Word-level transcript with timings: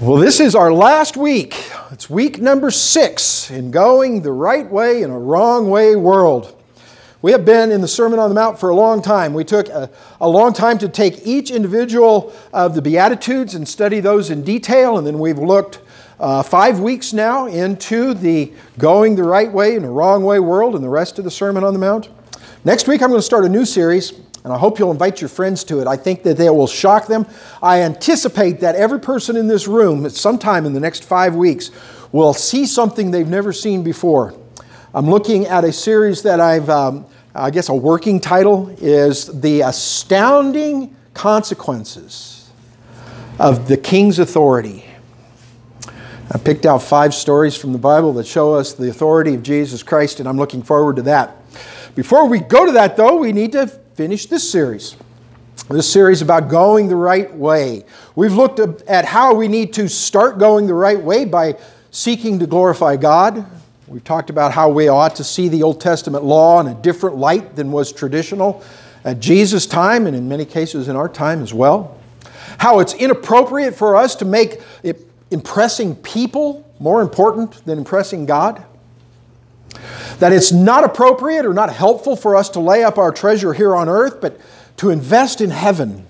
Well, 0.00 0.16
this 0.16 0.40
is 0.40 0.54
our 0.54 0.72
last 0.72 1.16
week. 1.16 1.70
It's 1.90 2.08
week 2.08 2.40
number 2.40 2.70
six 2.70 3.50
in 3.50 3.70
going 3.70 4.22
the 4.22 4.32
right 4.32 4.70
way 4.70 5.02
in 5.02 5.10
a 5.10 5.18
wrong 5.18 5.68
way 5.68 5.94
world. 5.94 6.56
We 7.20 7.32
have 7.32 7.44
been 7.44 7.70
in 7.70 7.82
the 7.82 7.88
Sermon 7.88 8.18
on 8.18 8.30
the 8.30 8.34
Mount 8.34 8.58
for 8.58 8.70
a 8.70 8.74
long 8.74 9.02
time. 9.02 9.34
We 9.34 9.44
took 9.44 9.68
a, 9.68 9.90
a, 10.18 10.26
long 10.26 10.54
time 10.54 10.78
to 10.78 10.88
take 10.88 11.26
each 11.26 11.50
individual 11.50 12.32
of 12.50 12.74
the 12.74 12.80
Beatitudes 12.80 13.54
and 13.54 13.68
study 13.68 14.00
those 14.00 14.30
in 14.30 14.42
detail, 14.42 14.96
and 14.96 15.06
then 15.06 15.18
we've 15.18 15.38
looked 15.38 15.80
uh, 16.18 16.42
five 16.42 16.80
weeks 16.80 17.12
now 17.12 17.44
into 17.46 18.14
the 18.14 18.50
going 18.78 19.16
the 19.16 19.24
right 19.24 19.52
way 19.52 19.76
in 19.76 19.84
a 19.84 19.90
wrong 19.90 20.24
way 20.24 20.38
world 20.38 20.74
and 20.74 20.82
the 20.82 20.88
rest 20.88 21.18
of 21.18 21.24
the 21.24 21.30
Sermon 21.30 21.62
on 21.62 21.74
the 21.74 21.78
Mount. 21.78 22.08
Next 22.64 22.88
week, 22.88 23.02
I'm 23.02 23.10
going 23.10 23.18
to 23.18 23.22
start 23.22 23.44
a 23.44 23.50
new 23.50 23.66
series 23.66 24.12
and 24.42 24.52
I 24.52 24.58
hope 24.58 24.78
you'll 24.78 24.90
invite 24.90 25.20
your 25.20 25.28
friends 25.28 25.64
to 25.64 25.80
it. 25.80 25.86
I 25.86 25.96
think 25.96 26.22
that 26.22 26.36
they 26.36 26.48
will 26.48 26.66
shock 26.66 27.06
them. 27.06 27.26
I 27.62 27.82
anticipate 27.82 28.60
that 28.60 28.74
every 28.74 29.00
person 29.00 29.36
in 29.36 29.48
this 29.48 29.68
room, 29.68 30.08
sometime 30.08 30.64
in 30.64 30.72
the 30.72 30.80
next 30.80 31.04
five 31.04 31.34
weeks, 31.34 31.70
will 32.12 32.32
see 32.32 32.66
something 32.66 33.10
they've 33.10 33.28
never 33.28 33.52
seen 33.52 33.82
before. 33.82 34.34
I'm 34.94 35.08
looking 35.08 35.46
at 35.46 35.64
a 35.64 35.72
series 35.72 36.22
that 36.22 36.40
I've, 36.40 36.68
um, 36.70 37.06
I 37.34 37.50
guess 37.50 37.68
a 37.68 37.74
working 37.74 38.18
title 38.18 38.74
is 38.78 39.26
The 39.40 39.60
Astounding 39.60 40.96
Consequences 41.14 42.50
of 43.38 43.68
the 43.68 43.76
King's 43.76 44.18
Authority. 44.18 44.84
I 46.32 46.38
picked 46.38 46.64
out 46.64 46.82
five 46.82 47.12
stories 47.12 47.56
from 47.56 47.72
the 47.72 47.78
Bible 47.78 48.12
that 48.14 48.26
show 48.26 48.54
us 48.54 48.72
the 48.72 48.88
authority 48.88 49.34
of 49.34 49.42
Jesus 49.42 49.82
Christ, 49.82 50.20
and 50.20 50.28
I'm 50.28 50.36
looking 50.36 50.62
forward 50.62 50.96
to 50.96 51.02
that. 51.02 51.36
Before 51.94 52.28
we 52.28 52.38
go 52.38 52.66
to 52.66 52.72
that, 52.72 52.96
though, 52.96 53.16
we 53.16 53.32
need 53.32 53.52
to 53.52 53.79
finish 53.94 54.26
this 54.26 54.50
series. 54.50 54.96
This 55.68 55.90
series 55.90 56.22
about 56.22 56.48
going 56.48 56.88
the 56.88 56.96
right 56.96 57.32
way. 57.34 57.84
We've 58.16 58.32
looked 58.32 58.58
at 58.58 59.04
how 59.04 59.34
we 59.34 59.46
need 59.46 59.72
to 59.74 59.88
start 59.88 60.38
going 60.38 60.66
the 60.66 60.74
right 60.74 61.00
way 61.00 61.24
by 61.24 61.56
seeking 61.90 62.38
to 62.40 62.46
glorify 62.46 62.96
God. 62.96 63.46
We've 63.86 64.02
talked 64.02 64.30
about 64.30 64.52
how 64.52 64.68
we 64.68 64.88
ought 64.88 65.16
to 65.16 65.24
see 65.24 65.48
the 65.48 65.62
Old 65.62 65.80
Testament 65.80 66.24
law 66.24 66.60
in 66.60 66.68
a 66.68 66.74
different 66.74 67.16
light 67.16 67.56
than 67.56 67.72
was 67.72 67.92
traditional 67.92 68.64
at 69.04 69.20
Jesus' 69.20 69.66
time 69.66 70.06
and 70.06 70.16
in 70.16 70.28
many 70.28 70.44
cases 70.44 70.88
in 70.88 70.96
our 70.96 71.08
time 71.08 71.42
as 71.42 71.52
well. 71.54 71.98
How 72.58 72.80
it's 72.80 72.94
inappropriate 72.94 73.74
for 73.74 73.96
us 73.96 74.14
to 74.16 74.24
make 74.24 74.60
impressing 75.30 75.94
people 75.96 76.68
more 76.78 77.02
important 77.02 77.64
than 77.64 77.78
impressing 77.78 78.26
God 78.26 78.64
that 80.18 80.32
it's 80.32 80.52
not 80.52 80.84
appropriate 80.84 81.46
or 81.46 81.54
not 81.54 81.72
helpful 81.72 82.16
for 82.16 82.36
us 82.36 82.50
to 82.50 82.60
lay 82.60 82.84
up 82.84 82.98
our 82.98 83.12
treasure 83.12 83.52
here 83.52 83.74
on 83.74 83.88
earth, 83.88 84.20
but 84.20 84.40
to 84.76 84.90
invest 84.90 85.40
in 85.40 85.50
heaven. 85.50 86.06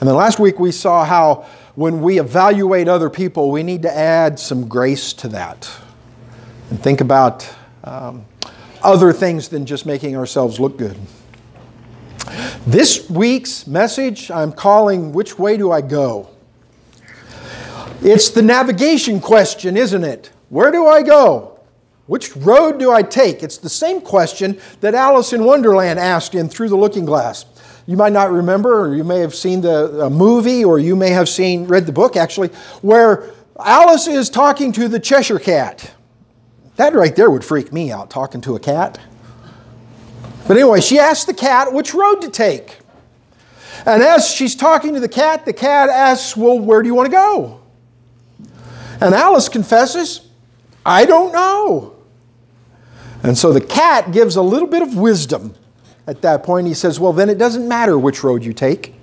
And 0.00 0.08
then 0.08 0.16
last 0.16 0.38
week 0.38 0.58
we 0.58 0.72
saw 0.72 1.04
how 1.04 1.46
when 1.74 2.02
we 2.02 2.20
evaluate 2.20 2.88
other 2.88 3.10
people, 3.10 3.50
we 3.50 3.62
need 3.62 3.82
to 3.82 3.94
add 3.94 4.38
some 4.38 4.68
grace 4.68 5.12
to 5.14 5.28
that 5.28 5.70
and 6.70 6.80
think 6.80 7.00
about 7.00 7.48
um, 7.84 8.24
other 8.82 9.12
things 9.12 9.48
than 9.48 9.66
just 9.66 9.86
making 9.86 10.16
ourselves 10.16 10.60
look 10.60 10.76
good. 10.76 10.96
This 12.66 13.08
week's 13.10 13.66
message 13.66 14.30
I'm 14.30 14.52
calling 14.52 15.12
Which 15.12 15.38
Way 15.38 15.56
Do 15.56 15.72
I 15.72 15.80
Go? 15.80 16.28
It's 18.02 18.30
the 18.30 18.42
navigation 18.42 19.20
question, 19.20 19.76
isn't 19.76 20.04
it? 20.04 20.30
Where 20.48 20.70
do 20.70 20.86
I 20.86 21.02
go? 21.02 21.53
Which 22.06 22.36
road 22.36 22.78
do 22.78 22.92
I 22.92 23.02
take? 23.02 23.42
It's 23.42 23.56
the 23.56 23.70
same 23.70 24.00
question 24.00 24.60
that 24.80 24.94
Alice 24.94 25.32
in 25.32 25.44
Wonderland 25.44 25.98
asked 25.98 26.34
in 26.34 26.48
Through 26.48 26.68
the 26.68 26.76
Looking 26.76 27.06
Glass. 27.06 27.46
You 27.86 27.96
might 27.96 28.12
not 28.12 28.30
remember, 28.30 28.80
or 28.80 28.94
you 28.94 29.04
may 29.04 29.20
have 29.20 29.34
seen 29.34 29.60
the 29.62 30.08
movie, 30.10 30.64
or 30.64 30.78
you 30.78 30.96
may 30.96 31.10
have 31.10 31.28
seen 31.28 31.66
read 31.66 31.86
the 31.86 31.92
book 31.92 32.16
actually, 32.16 32.48
where 32.82 33.30
Alice 33.58 34.06
is 34.06 34.28
talking 34.28 34.72
to 34.72 34.88
the 34.88 35.00
Cheshire 35.00 35.38
Cat. 35.38 35.92
That 36.76 36.94
right 36.94 37.14
there 37.14 37.30
would 37.30 37.44
freak 37.44 37.72
me 37.72 37.92
out, 37.92 38.10
talking 38.10 38.40
to 38.42 38.56
a 38.56 38.60
cat. 38.60 38.98
But 40.46 40.56
anyway, 40.56 40.80
she 40.80 40.98
asks 40.98 41.24
the 41.24 41.34
cat 41.34 41.72
which 41.72 41.94
road 41.94 42.20
to 42.20 42.30
take. 42.30 42.78
And 43.86 44.02
as 44.02 44.28
she's 44.28 44.54
talking 44.54 44.94
to 44.94 45.00
the 45.00 45.08
cat, 45.08 45.44
the 45.44 45.52
cat 45.52 45.88
asks, 45.88 46.36
Well, 46.36 46.58
where 46.58 46.82
do 46.82 46.88
you 46.88 46.94
want 46.94 47.06
to 47.06 47.12
go? 47.12 47.60
And 49.00 49.14
Alice 49.14 49.48
confesses, 49.48 50.28
I 50.84 51.04
don't 51.04 51.32
know. 51.32 51.93
And 53.24 53.38
so 53.38 53.54
the 53.54 53.60
cat 53.60 54.12
gives 54.12 54.36
a 54.36 54.42
little 54.42 54.68
bit 54.68 54.82
of 54.82 54.98
wisdom 54.98 55.54
at 56.06 56.20
that 56.22 56.42
point. 56.42 56.66
He 56.66 56.74
says, 56.74 57.00
Well, 57.00 57.14
then 57.14 57.30
it 57.30 57.38
doesn't 57.38 57.66
matter 57.66 57.98
which 57.98 58.22
road 58.22 58.44
you 58.44 58.52
take. 58.52 58.94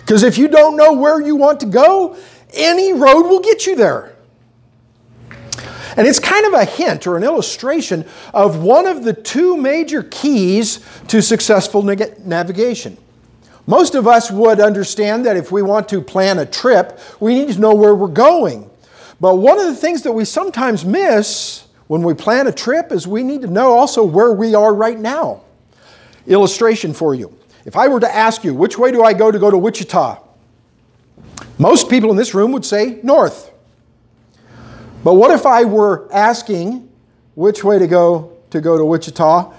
Because 0.00 0.24
if 0.24 0.36
you 0.36 0.48
don't 0.48 0.76
know 0.76 0.92
where 0.92 1.22
you 1.22 1.36
want 1.36 1.60
to 1.60 1.66
go, 1.66 2.16
any 2.52 2.92
road 2.92 3.22
will 3.22 3.38
get 3.38 3.64
you 3.64 3.76
there. 3.76 4.16
And 5.96 6.08
it's 6.08 6.18
kind 6.18 6.44
of 6.44 6.54
a 6.54 6.64
hint 6.64 7.06
or 7.06 7.16
an 7.16 7.22
illustration 7.22 8.04
of 8.34 8.62
one 8.62 8.86
of 8.86 9.04
the 9.04 9.12
two 9.12 9.56
major 9.56 10.02
keys 10.02 10.80
to 11.08 11.22
successful 11.22 11.82
navigation. 11.82 12.96
Most 13.66 13.94
of 13.94 14.08
us 14.08 14.28
would 14.28 14.58
understand 14.58 15.24
that 15.26 15.36
if 15.36 15.52
we 15.52 15.62
want 15.62 15.88
to 15.90 16.00
plan 16.00 16.40
a 16.40 16.46
trip, 16.46 16.98
we 17.20 17.34
need 17.34 17.52
to 17.54 17.60
know 17.60 17.74
where 17.74 17.94
we're 17.94 18.08
going. 18.08 18.68
But 19.20 19.36
one 19.36 19.60
of 19.60 19.66
the 19.66 19.76
things 19.76 20.02
that 20.02 20.12
we 20.12 20.24
sometimes 20.24 20.84
miss 20.84 21.68
when 21.92 22.02
we 22.02 22.14
plan 22.14 22.46
a 22.46 22.52
trip 22.52 22.90
is 22.90 23.06
we 23.06 23.22
need 23.22 23.42
to 23.42 23.46
know 23.46 23.72
also 23.72 24.02
where 24.02 24.32
we 24.32 24.54
are 24.54 24.72
right 24.72 24.98
now. 24.98 25.42
Illustration 26.26 26.94
for 26.94 27.14
you. 27.14 27.38
If 27.66 27.76
I 27.76 27.88
were 27.88 28.00
to 28.00 28.10
ask 28.10 28.44
you, 28.44 28.54
which 28.54 28.78
way 28.78 28.90
do 28.92 29.04
I 29.04 29.12
go 29.12 29.30
to 29.30 29.38
go 29.38 29.50
to 29.50 29.58
Wichita? 29.58 30.18
Most 31.58 31.90
people 31.90 32.10
in 32.10 32.16
this 32.16 32.32
room 32.32 32.50
would 32.52 32.64
say 32.64 32.98
north. 33.02 33.50
But 35.04 35.16
what 35.16 35.32
if 35.32 35.44
I 35.44 35.64
were 35.64 36.08
asking 36.10 36.88
which 37.34 37.62
way 37.62 37.78
to 37.78 37.86
go 37.86 38.38
to 38.52 38.62
go 38.62 38.78
to 38.78 38.84
Wichita 38.86 39.52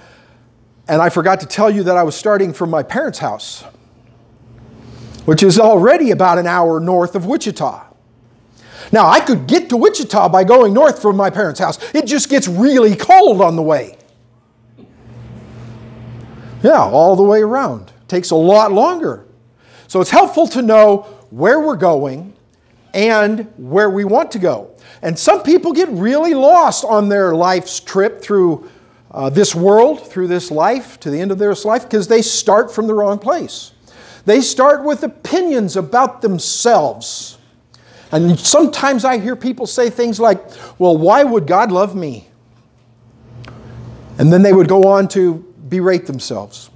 and 0.87 1.03
I 1.03 1.09
forgot 1.09 1.39
to 1.41 1.45
tell 1.45 1.69
you 1.69 1.83
that 1.83 1.97
I 1.97 2.01
was 2.01 2.15
starting 2.15 2.51
from 2.51 2.71
my 2.71 2.81
parents' 2.81 3.19
house, 3.19 3.61
which 5.25 5.43
is 5.43 5.59
already 5.59 6.09
about 6.09 6.39
an 6.39 6.47
hour 6.47 6.79
north 6.79 7.13
of 7.13 7.27
Wichita? 7.27 7.92
Now, 8.91 9.07
I 9.07 9.19
could 9.19 9.47
get 9.47 9.69
to 9.69 9.77
Wichita 9.77 10.29
by 10.29 10.43
going 10.43 10.73
north 10.73 11.01
from 11.01 11.15
my 11.15 11.29
parents' 11.29 11.59
house. 11.59 11.79
It 11.93 12.05
just 12.05 12.29
gets 12.29 12.47
really 12.47 12.95
cold 12.95 13.41
on 13.41 13.55
the 13.55 13.61
way. 13.61 13.97
Yeah, 16.61 16.81
all 16.81 17.15
the 17.15 17.23
way 17.23 17.41
around. 17.41 17.91
Takes 18.07 18.31
a 18.31 18.35
lot 18.35 18.71
longer. 18.71 19.25
So 19.87 20.01
it's 20.01 20.09
helpful 20.09 20.47
to 20.47 20.61
know 20.61 21.07
where 21.29 21.59
we're 21.59 21.75
going 21.75 22.33
and 22.93 23.51
where 23.57 23.89
we 23.89 24.05
want 24.05 24.31
to 24.31 24.39
go. 24.39 24.71
And 25.01 25.17
some 25.17 25.43
people 25.43 25.73
get 25.73 25.89
really 25.89 26.33
lost 26.33 26.85
on 26.85 27.09
their 27.09 27.35
life's 27.35 27.79
trip 27.79 28.21
through 28.21 28.69
uh, 29.11 29.29
this 29.29 29.53
world, 29.53 30.07
through 30.07 30.27
this 30.27 30.49
life, 30.49 30.99
to 31.01 31.09
the 31.09 31.19
end 31.19 31.31
of 31.31 31.37
their 31.37 31.53
life, 31.53 31.83
because 31.83 32.07
they 32.07 32.21
start 32.21 32.73
from 32.73 32.87
the 32.87 32.93
wrong 32.93 33.19
place. 33.19 33.73
They 34.25 34.41
start 34.41 34.83
with 34.83 35.03
opinions 35.03 35.75
about 35.75 36.21
themselves 36.21 37.37
and 38.13 38.39
sometimes 38.39 39.05
I 39.05 39.17
hear 39.17 39.35
people 39.35 39.65
say 39.65 39.89
things 39.89 40.19
like, 40.19 40.39
well, 40.77 40.95
why 40.95 41.23
would 41.23 41.47
God 41.47 41.71
love 41.71 41.95
me? 41.95 42.27
And 44.19 44.31
then 44.31 44.43
they 44.43 44.53
would 44.53 44.67
go 44.67 44.83
on 44.83 45.07
to 45.09 45.43
berate 45.67 46.05
themselves. 46.05 46.69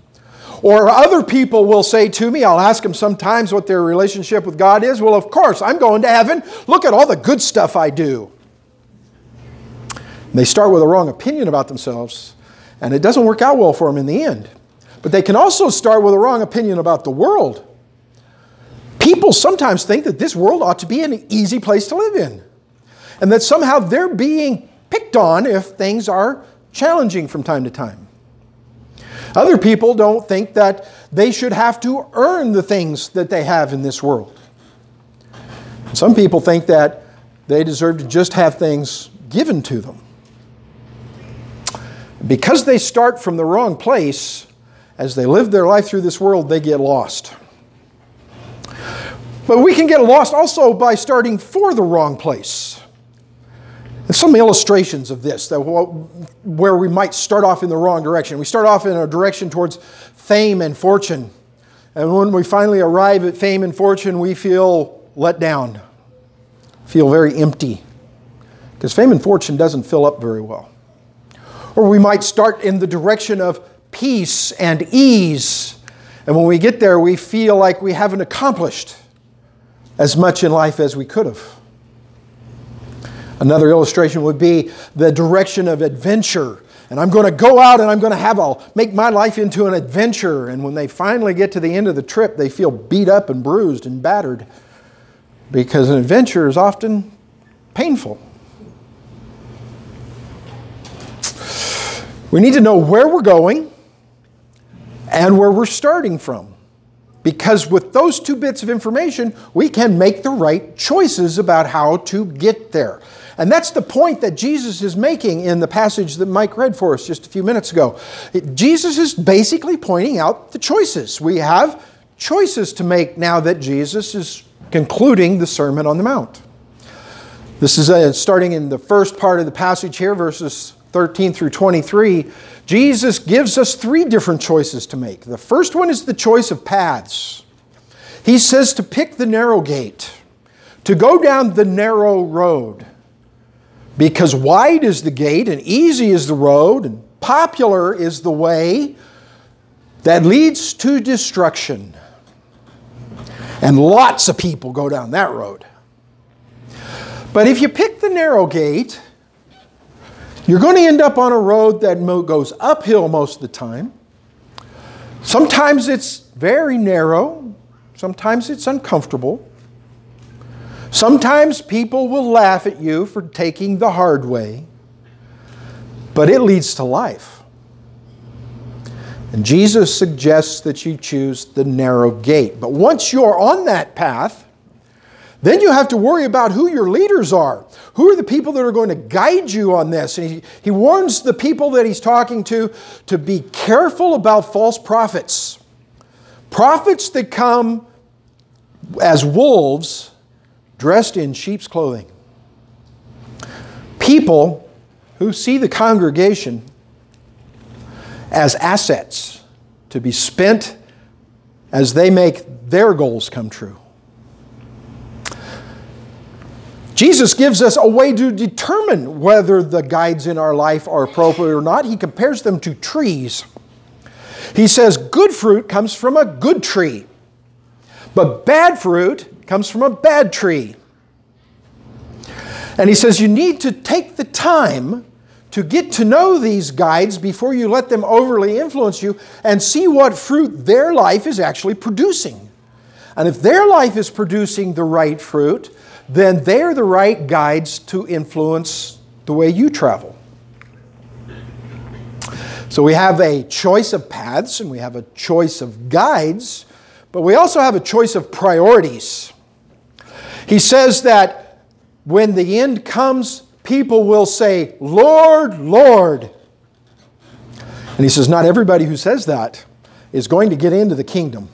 Or 0.64 0.90
other 0.90 1.22
people 1.22 1.66
will 1.66 1.84
say 1.84 2.10
to 2.10 2.32
me, 2.32 2.44
I'll 2.44 2.60
ask 2.60 2.82
them 2.82 2.96
sometimes 2.96 3.54
what 3.54 3.68
their 3.68 3.84
relationship 3.84 4.48
with 4.48 4.58
God 4.58 4.84
is. 4.84 5.00
Well, 5.00 5.14
of 5.14 5.30
course, 5.30 5.62
I'm 5.62 5.78
going 5.78 6.02
to 6.02 6.08
heaven. 6.08 6.42
Look 6.66 6.86
at 6.86 6.94
all 6.96 7.06
the 7.06 7.16
good 7.16 7.40
stuff 7.40 7.76
I 7.76 7.92
do. 7.92 8.32
And 9.92 10.34
they 10.34 10.46
start 10.46 10.72
with 10.72 10.82
a 10.82 10.88
wrong 10.88 11.08
opinion 11.08 11.48
about 11.48 11.68
themselves, 11.68 12.34
and 12.82 12.96
it 12.96 13.04
doesn't 13.04 13.26
work 13.26 13.44
out 13.44 13.60
well 13.60 13.74
for 13.74 13.88
them 13.88 13.98
in 14.00 14.08
the 14.08 14.24
end. 14.24 14.50
But 15.04 15.12
they 15.12 15.22
can 15.22 15.36
also 15.36 15.70
start 15.70 16.02
with 16.02 16.16
a 16.16 16.18
wrong 16.18 16.42
opinion 16.42 16.80
about 16.80 17.04
the 17.04 17.12
world 17.12 17.67
people 19.14 19.32
sometimes 19.32 19.86
think 19.86 20.04
that 20.04 20.20
this 20.20 20.36
world 20.36 20.62
ought 20.62 20.80
to 20.80 20.86
be 20.86 21.02
an 21.02 21.26
easy 21.30 21.62
place 21.62 21.88
to 21.88 21.96
live 21.96 22.16
in, 22.16 22.44
and 23.22 23.32
that 23.32 23.42
somehow 23.42 23.80
they're 23.80 24.14
being 24.14 24.68
picked 24.90 25.16
on 25.16 25.46
if 25.46 25.68
things 25.68 26.10
are 26.10 26.44
challenging 26.74 27.26
from 27.26 27.42
time 27.42 27.64
to 27.64 27.70
time. 27.70 28.06
Other 29.34 29.58
people 29.58 29.94
don't 29.94 30.28
think 30.28 30.56
that 30.56 30.90
they 31.10 31.32
should 31.32 31.54
have 31.54 31.80
to 31.82 32.06
earn 32.12 32.52
the 32.52 32.62
things 32.62 33.08
that 33.10 33.30
they 33.30 33.46
have 33.46 33.72
in 33.72 33.82
this 33.82 34.04
world. 34.04 34.38
Some 35.94 36.14
people 36.14 36.42
think 36.42 36.66
that 36.66 37.04
they 37.48 37.64
deserve 37.64 38.00
to 38.00 38.04
just 38.06 38.34
have 38.34 38.56
things 38.56 39.10
given 39.30 39.62
to 39.64 39.80
them. 39.80 40.02
Because 42.26 42.66
they 42.66 42.78
start 42.78 43.24
from 43.24 43.38
the 43.38 43.46
wrong 43.46 43.78
place, 43.78 44.48
as 44.98 45.16
they 45.16 45.26
live 45.26 45.50
their 45.52 45.66
life 45.66 45.86
through 45.86 46.02
this 46.02 46.20
world, 46.20 46.50
they 46.50 46.60
get 46.60 46.82
lost. 46.82 47.34
But 49.48 49.60
we 49.60 49.74
can 49.74 49.88
get 49.88 50.04
lost 50.04 50.34
also 50.34 50.74
by 50.74 50.96
starting 50.96 51.38
for 51.38 51.74
the 51.74 51.82
wrong 51.82 52.18
place. 52.18 52.82
And 54.08 54.16
some 54.16 54.36
illustrations 54.36 55.10
of 55.10 55.22
this, 55.22 55.48
that 55.48 55.60
where 55.60 56.78
we 56.78 56.90
might 56.90 57.14
start 57.14 57.44
off 57.44 57.64
in 57.64 57.70
the 57.70 57.78
wrong 57.78 58.04
direction. 58.04 58.38
We 58.40 58.46
start 58.46 58.66
off 58.66 58.86
in 58.86 58.96
a 58.96 59.08
direction 59.08 59.50
towards 59.50 59.78
fame 59.78 60.62
and 60.62 60.78
fortune. 60.78 61.30
And 61.96 62.16
when 62.16 62.32
we 62.32 62.44
finally 62.44 62.80
arrive 62.80 63.24
at 63.26 63.36
fame 63.36 63.64
and 63.64 63.76
fortune, 63.76 64.20
we 64.20 64.34
feel 64.34 65.10
let 65.16 65.40
down, 65.40 65.82
feel 66.86 67.10
very 67.10 67.36
empty, 67.38 67.82
because 68.76 68.94
fame 68.94 69.12
and 69.12 69.22
fortune 69.22 69.58
doesn't 69.58 69.84
fill 69.84 70.06
up 70.06 70.22
very 70.22 70.42
well. 70.42 70.70
Or 71.76 71.90
we 71.90 72.00
might 72.00 72.24
start 72.24 72.62
in 72.62 72.80
the 72.80 72.88
direction 72.88 73.42
of 73.42 73.60
peace 73.92 74.52
and 74.54 74.88
ease, 74.92 75.80
and 76.28 76.36
when 76.36 76.46
we 76.46 76.60
get 76.60 76.80
there, 76.80 77.00
we 77.00 77.16
feel 77.16 77.56
like 77.56 77.82
we 77.82 77.94
haven't 77.94 78.22
accomplished 78.22 78.96
as 79.98 80.16
much 80.16 80.44
in 80.44 80.52
life 80.52 80.80
as 80.80 80.96
we 80.96 81.06
could 81.06 81.26
have. 81.26 81.56
Another 83.40 83.70
illustration 83.70 84.24
would 84.24 84.38
be 84.38 84.72
the 84.96 85.12
direction 85.12 85.68
of 85.68 85.82
adventure. 85.82 86.64
And 86.90 87.00
I'm 87.00 87.10
going 87.10 87.26
to 87.26 87.32
go 87.32 87.60
out 87.60 87.80
and 87.80 87.90
I'm 87.90 88.00
going 88.00 88.12
to 88.12 88.18
have 88.18 88.40
a 88.40 88.56
make 88.74 88.94
my 88.94 89.10
life 89.10 89.38
into 89.38 89.68
an 89.68 89.74
adventure. 89.74 90.48
And 90.48 90.64
when 90.64 90.74
they 90.74 90.88
finally 90.88 91.34
get 91.34 91.52
to 91.54 91.60
the 91.60 91.74
end 91.74 91.88
of 91.88 91.96
the 91.96 92.02
trip, 92.02 92.38
they 92.38 92.50
feel 92.50 92.72
beat 92.72 93.10
up 93.10 93.30
and 93.30 93.44
bruised 93.44 93.86
and 93.86 94.02
battered 94.02 94.48
because 95.52 95.90
an 95.90 95.98
adventure 95.98 96.48
is 96.48 96.58
often 96.58 97.12
painful. 97.74 98.20
We 102.32 102.42
need 102.42 102.54
to 102.54 102.62
know 102.62 102.78
where 102.78 103.08
we're 103.08 103.22
going 103.22 103.72
and 105.12 105.38
where 105.38 105.52
we're 105.52 105.66
starting 105.66 106.18
from. 106.18 106.57
Because 107.28 107.68
with 107.68 107.92
those 107.92 108.22
two 108.22 108.38
bits 108.38 108.64
of 108.64 108.70
information, 108.70 109.36
we 109.54 109.68
can 109.68 109.98
make 109.98 110.24
the 110.24 110.30
right 110.30 110.78
choices 110.78 111.38
about 111.38 111.68
how 111.68 111.98
to 111.98 112.24
get 112.24 112.72
there. 112.72 113.02
And 113.38 113.52
that's 113.52 113.72
the 113.72 113.82
point 113.82 114.22
that 114.22 114.38
Jesus 114.38 114.82
is 114.82 114.96
making 114.96 115.42
in 115.42 115.60
the 115.60 115.68
passage 115.68 116.16
that 116.16 116.28
Mike 116.28 116.56
read 116.56 116.74
for 116.74 116.94
us 116.94 117.06
just 117.06 117.28
a 117.28 117.30
few 117.30 117.44
minutes 117.44 117.74
ago. 117.74 118.00
It, 118.32 118.56
Jesus 118.56 118.98
is 118.98 119.14
basically 119.14 119.76
pointing 119.76 120.20
out 120.20 120.54
the 120.54 120.58
choices. 120.58 121.20
We 121.20 121.36
have 121.36 121.86
choices 122.16 122.72
to 122.72 122.86
make 122.86 123.18
now 123.18 123.42
that 123.42 123.60
Jesus 123.60 124.16
is 124.16 124.44
concluding 124.72 125.40
the 125.40 125.48
Sermon 125.48 125.86
on 125.86 125.98
the 125.98 126.04
Mount. 126.04 126.42
This 127.60 127.78
is 127.78 127.90
uh, 127.90 128.14
starting 128.14 128.54
in 128.54 128.70
the 128.70 128.80
first 128.80 129.18
part 129.18 129.42
of 129.42 129.46
the 129.46 129.52
passage 129.52 129.98
here, 129.98 130.16
verses 130.16 130.76
13 130.98 131.32
through 131.32 131.52
23. 131.52 132.26
Jesus 132.66 133.20
gives 133.20 133.60
us 133.60 133.76
three 133.76 134.04
different 134.04 134.42
choices 134.42 134.88
to 134.88 134.98
make. 134.98 135.22
The 135.22 135.38
first 135.38 135.76
one 135.76 135.92
is 135.92 136.06
the 136.06 136.14
choice 136.16 136.50
of 136.50 136.66
paths. 136.66 137.46
He 138.26 138.40
says 138.40 138.74
to 138.74 138.84
pick 138.84 139.18
the 139.18 139.28
narrow 139.28 139.62
gate, 139.62 140.12
to 140.86 140.96
go 140.96 141.22
down 141.22 141.54
the 141.54 141.66
narrow 141.66 142.24
road. 142.24 142.84
Because 143.96 144.34
wide 144.34 144.84
is 144.84 145.04
the 145.04 145.12
gate, 145.12 145.48
and 145.48 145.62
easy 145.62 146.08
is 146.08 146.26
the 146.26 146.34
road, 146.34 146.84
and 146.84 147.04
popular 147.20 147.94
is 147.94 148.24
the 148.24 148.32
way 148.32 148.96
that 150.02 150.24
leads 150.24 150.74
to 150.74 151.00
destruction. 151.00 151.94
And 153.62 153.78
lots 153.78 154.30
of 154.30 154.38
people 154.40 154.72
go 154.72 154.90
down 154.90 155.12
that 155.12 155.30
road. 155.30 155.64
But 157.34 157.46
if 157.46 157.62
you 157.62 157.70
pick 157.70 158.00
the 158.00 158.10
narrow 158.10 158.48
gate, 158.48 159.00
you're 160.48 160.60
going 160.60 160.78
to 160.78 160.82
end 160.82 161.02
up 161.02 161.18
on 161.18 161.32
a 161.32 161.40
road 161.40 161.82
that 161.82 162.00
goes 162.26 162.54
uphill 162.60 163.10
most 163.10 163.36
of 163.36 163.42
the 163.42 163.48
time. 163.50 163.94
Sometimes 165.22 165.90
it's 165.90 166.20
very 166.36 166.78
narrow, 166.78 167.54
sometimes 167.96 168.50
it's 168.50 168.66
uncomfortable. 168.66 169.46
Sometimes 170.90 171.62
people 171.62 172.08
will 172.08 172.32
laugh 172.32 172.66
at 172.66 172.80
you 172.80 173.06
for 173.06 173.22
taking 173.22 173.78
the 173.78 173.92
hard 173.92 174.24
way, 174.24 174.66
but 176.14 176.30
it 176.30 176.40
leads 176.40 176.76
to 176.76 176.84
life. 176.84 177.44
And 179.34 179.46
Jesus 179.46 179.94
suggests 179.94 180.62
that 180.62 180.86
you 180.86 180.96
choose 180.96 181.44
the 181.44 181.66
narrow 181.66 182.12
gate. 182.12 182.62
But 182.62 182.72
once 182.72 183.12
you're 183.12 183.38
on 183.38 183.66
that 183.66 183.96
path, 183.96 184.47
then 185.42 185.62
you 185.62 185.72
have 185.72 185.90
to 185.90 185.98
worry 185.98 186.26
about 186.26 186.52
who 186.52 186.70
your 186.70 186.90
leaders 186.90 187.32
are. 187.32 187.66
Who 187.94 188.12
are 188.12 188.16
the 188.16 188.24
people 188.24 188.54
that 188.54 188.64
are 188.64 188.72
going 188.72 188.90
to 188.90 188.96
guide 188.96 189.52
you 189.52 189.76
on 189.76 189.92
this? 189.92 190.18
And 190.18 190.30
he, 190.30 190.44
he 190.64 190.72
warns 190.72 191.22
the 191.22 191.34
people 191.34 191.72
that 191.72 191.86
he's 191.86 192.00
talking 192.00 192.44
to 192.46 192.74
to 193.06 193.18
be 193.18 193.42
careful 193.52 194.16
about 194.16 194.52
false 194.52 194.78
prophets. 194.78 195.60
Prophets 196.50 197.10
that 197.10 197.30
come 197.30 197.86
as 199.02 199.24
wolves 199.24 200.12
dressed 200.78 201.18
in 201.18 201.34
sheep's 201.34 201.68
clothing. 201.68 202.10
People 204.00 204.68
who 205.20 205.34
see 205.34 205.58
the 205.58 205.70
congregation 205.70 206.64
as 208.32 208.56
assets 208.56 209.44
to 209.90 210.00
be 210.00 210.12
spent 210.12 210.78
as 211.72 211.94
they 211.94 212.10
make 212.10 212.44
their 212.70 212.94
goals 212.94 213.30
come 213.30 213.50
true. 213.50 213.78
Jesus 216.98 217.36
gives 217.36 217.62
us 217.62 217.78
a 217.78 217.88
way 217.88 218.12
to 218.12 218.32
determine 218.32 219.20
whether 219.20 219.62
the 219.62 219.84
guides 219.84 220.26
in 220.26 220.40
our 220.40 220.56
life 220.56 220.88
are 220.88 221.04
appropriate 221.04 221.56
or 221.56 221.62
not. 221.62 221.86
He 221.86 221.96
compares 221.96 222.42
them 222.42 222.60
to 222.62 222.74
trees. 222.74 223.46
He 224.56 224.68
says 224.68 224.98
good 224.98 225.32
fruit 225.32 225.70
comes 225.70 225.94
from 225.94 226.18
a 226.18 226.26
good 226.26 226.64
tree, 226.64 227.06
but 228.16 228.48
bad 228.48 228.80
fruit 228.80 229.46
comes 229.46 229.70
from 229.70 229.84
a 229.84 229.92
bad 229.92 230.34
tree. 230.34 230.76
And 232.80 232.90
he 232.90 232.96
says 232.96 233.22
you 233.22 233.28
need 233.28 233.62
to 233.62 233.72
take 233.72 234.16
the 234.16 234.24
time 234.24 235.06
to 235.52 235.62
get 235.62 235.92
to 235.94 236.06
know 236.06 236.40
these 236.40 236.72
guides 236.72 237.20
before 237.20 237.54
you 237.54 237.70
let 237.70 237.90
them 237.90 238.04
overly 238.06 238.58
influence 238.58 239.04
you 239.04 239.20
and 239.44 239.62
see 239.62 239.88
what 239.88 240.18
fruit 240.18 240.66
their 240.66 240.96
life 240.96 241.28
is 241.28 241.40
actually 241.40 241.76
producing. 241.76 242.50
And 243.16 243.28
if 243.28 243.40
their 243.40 243.68
life 243.68 243.98
is 243.98 244.10
producing 244.10 244.74
the 244.74 244.84
right 244.84 245.22
fruit, 245.22 245.70
then 246.10 246.44
they're 246.44 246.74
the 246.74 246.84
right 246.84 247.28
guides 247.28 247.80
to 247.80 248.08
influence 248.08 249.00
the 249.26 249.34
way 249.34 249.50
you 249.50 249.70
travel. 249.70 250.16
So 252.70 252.84
we 252.84 252.94
have 252.94 253.20
a 253.20 253.44
choice 253.44 253.94
of 253.94 254.10
paths 254.10 254.60
and 254.60 254.70
we 254.70 254.80
have 254.80 254.96
a 254.96 255.02
choice 255.14 255.62
of 255.62 255.90
guides, 255.90 256.66
but 257.12 257.22
we 257.22 257.36
also 257.36 257.60
have 257.60 257.76
a 257.76 257.80
choice 257.80 258.16
of 258.16 258.32
priorities. 258.32 259.32
He 260.48 260.60
says 260.60 261.02
that 261.04 261.64
when 262.04 262.36
the 262.36 262.60
end 262.60 262.86
comes, 262.86 263.42
people 263.64 264.06
will 264.06 264.26
say, 264.26 264.76
Lord, 264.80 265.60
Lord. 265.60 266.30
And 267.98 268.06
he 268.06 268.10
says, 268.10 268.30
Not 268.30 268.46
everybody 268.46 268.86
who 268.86 268.96
says 268.96 269.26
that 269.26 269.66
is 270.14 270.28
going 270.28 270.50
to 270.52 270.56
get 270.56 270.72
into 270.72 270.96
the 270.96 271.04
kingdom. 271.04 271.50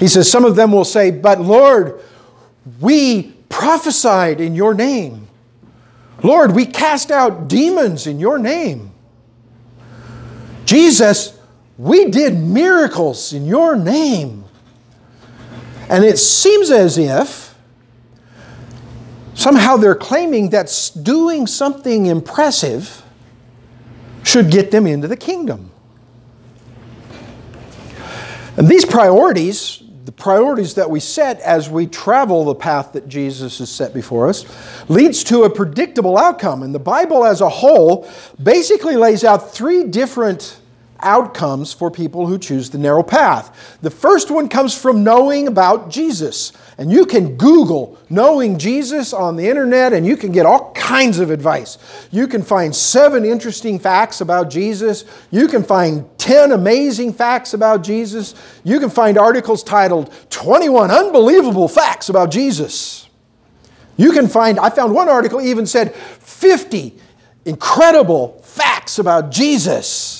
He 0.00 0.08
says, 0.08 0.30
Some 0.30 0.44
of 0.44 0.56
them 0.56 0.72
will 0.72 0.84
say, 0.84 1.10
But 1.10 1.40
Lord, 1.40 2.00
we 2.80 3.32
prophesied 3.48 4.40
in 4.40 4.54
your 4.54 4.74
name. 4.74 5.28
Lord, 6.22 6.54
we 6.54 6.66
cast 6.66 7.10
out 7.10 7.48
demons 7.48 8.06
in 8.06 8.20
your 8.20 8.38
name. 8.38 8.92
Jesus, 10.64 11.38
we 11.76 12.10
did 12.10 12.38
miracles 12.38 13.32
in 13.32 13.46
your 13.46 13.76
name. 13.76 14.44
And 15.88 16.04
it 16.04 16.18
seems 16.18 16.70
as 16.70 16.96
if 16.96 17.54
somehow 19.34 19.76
they're 19.76 19.94
claiming 19.94 20.50
that 20.50 20.92
doing 21.02 21.46
something 21.46 22.06
impressive 22.06 23.02
should 24.22 24.50
get 24.50 24.70
them 24.70 24.86
into 24.86 25.08
the 25.08 25.16
kingdom. 25.16 25.70
And 28.56 28.68
these 28.68 28.84
priorities 28.84 29.81
the 30.04 30.12
priorities 30.12 30.74
that 30.74 30.90
we 30.90 30.98
set 31.00 31.40
as 31.40 31.70
we 31.70 31.86
travel 31.86 32.44
the 32.44 32.54
path 32.54 32.92
that 32.94 33.08
Jesus 33.08 33.58
has 33.58 33.70
set 33.70 33.94
before 33.94 34.28
us 34.28 34.44
leads 34.88 35.22
to 35.24 35.44
a 35.44 35.50
predictable 35.50 36.18
outcome. 36.18 36.62
And 36.62 36.74
the 36.74 36.80
Bible 36.80 37.24
as 37.24 37.40
a 37.40 37.48
whole 37.48 38.08
basically 38.42 38.96
lays 38.96 39.22
out 39.22 39.52
three 39.52 39.84
different 39.84 40.58
outcomes 41.02 41.72
for 41.72 41.90
people 41.90 42.26
who 42.26 42.38
choose 42.38 42.70
the 42.70 42.78
narrow 42.78 43.02
path. 43.02 43.78
The 43.82 43.90
first 43.90 44.30
one 44.30 44.48
comes 44.48 44.76
from 44.76 45.04
knowing 45.04 45.48
about 45.48 45.90
Jesus. 45.90 46.52
And 46.78 46.90
you 46.90 47.06
can 47.06 47.36
Google 47.36 47.98
knowing 48.08 48.58
Jesus 48.58 49.12
on 49.12 49.36
the 49.36 49.48
internet 49.48 49.92
and 49.92 50.06
you 50.06 50.16
can 50.16 50.32
get 50.32 50.46
all 50.46 50.72
kinds 50.72 51.18
of 51.18 51.30
advice. 51.30 51.78
You 52.10 52.26
can 52.26 52.42
find 52.42 52.74
seven 52.74 53.24
interesting 53.24 53.78
facts 53.78 54.20
about 54.20 54.50
Jesus. 54.50 55.04
You 55.30 55.48
can 55.48 55.62
find 55.62 56.06
10 56.18 56.52
amazing 56.52 57.12
facts 57.12 57.54
about 57.54 57.82
Jesus. 57.82 58.34
You 58.64 58.80
can 58.80 58.90
find 58.90 59.18
articles 59.18 59.62
titled 59.62 60.12
21 60.30 60.90
Unbelievable 60.90 61.68
Facts 61.68 62.08
About 62.08 62.30
Jesus. 62.30 63.08
You 63.96 64.12
can 64.12 64.28
find, 64.28 64.58
I 64.58 64.70
found 64.70 64.94
one 64.94 65.08
article 65.08 65.40
even 65.40 65.66
said 65.66 65.94
50 65.94 66.98
incredible 67.44 68.40
facts 68.42 68.98
about 68.98 69.30
Jesus. 69.30 70.11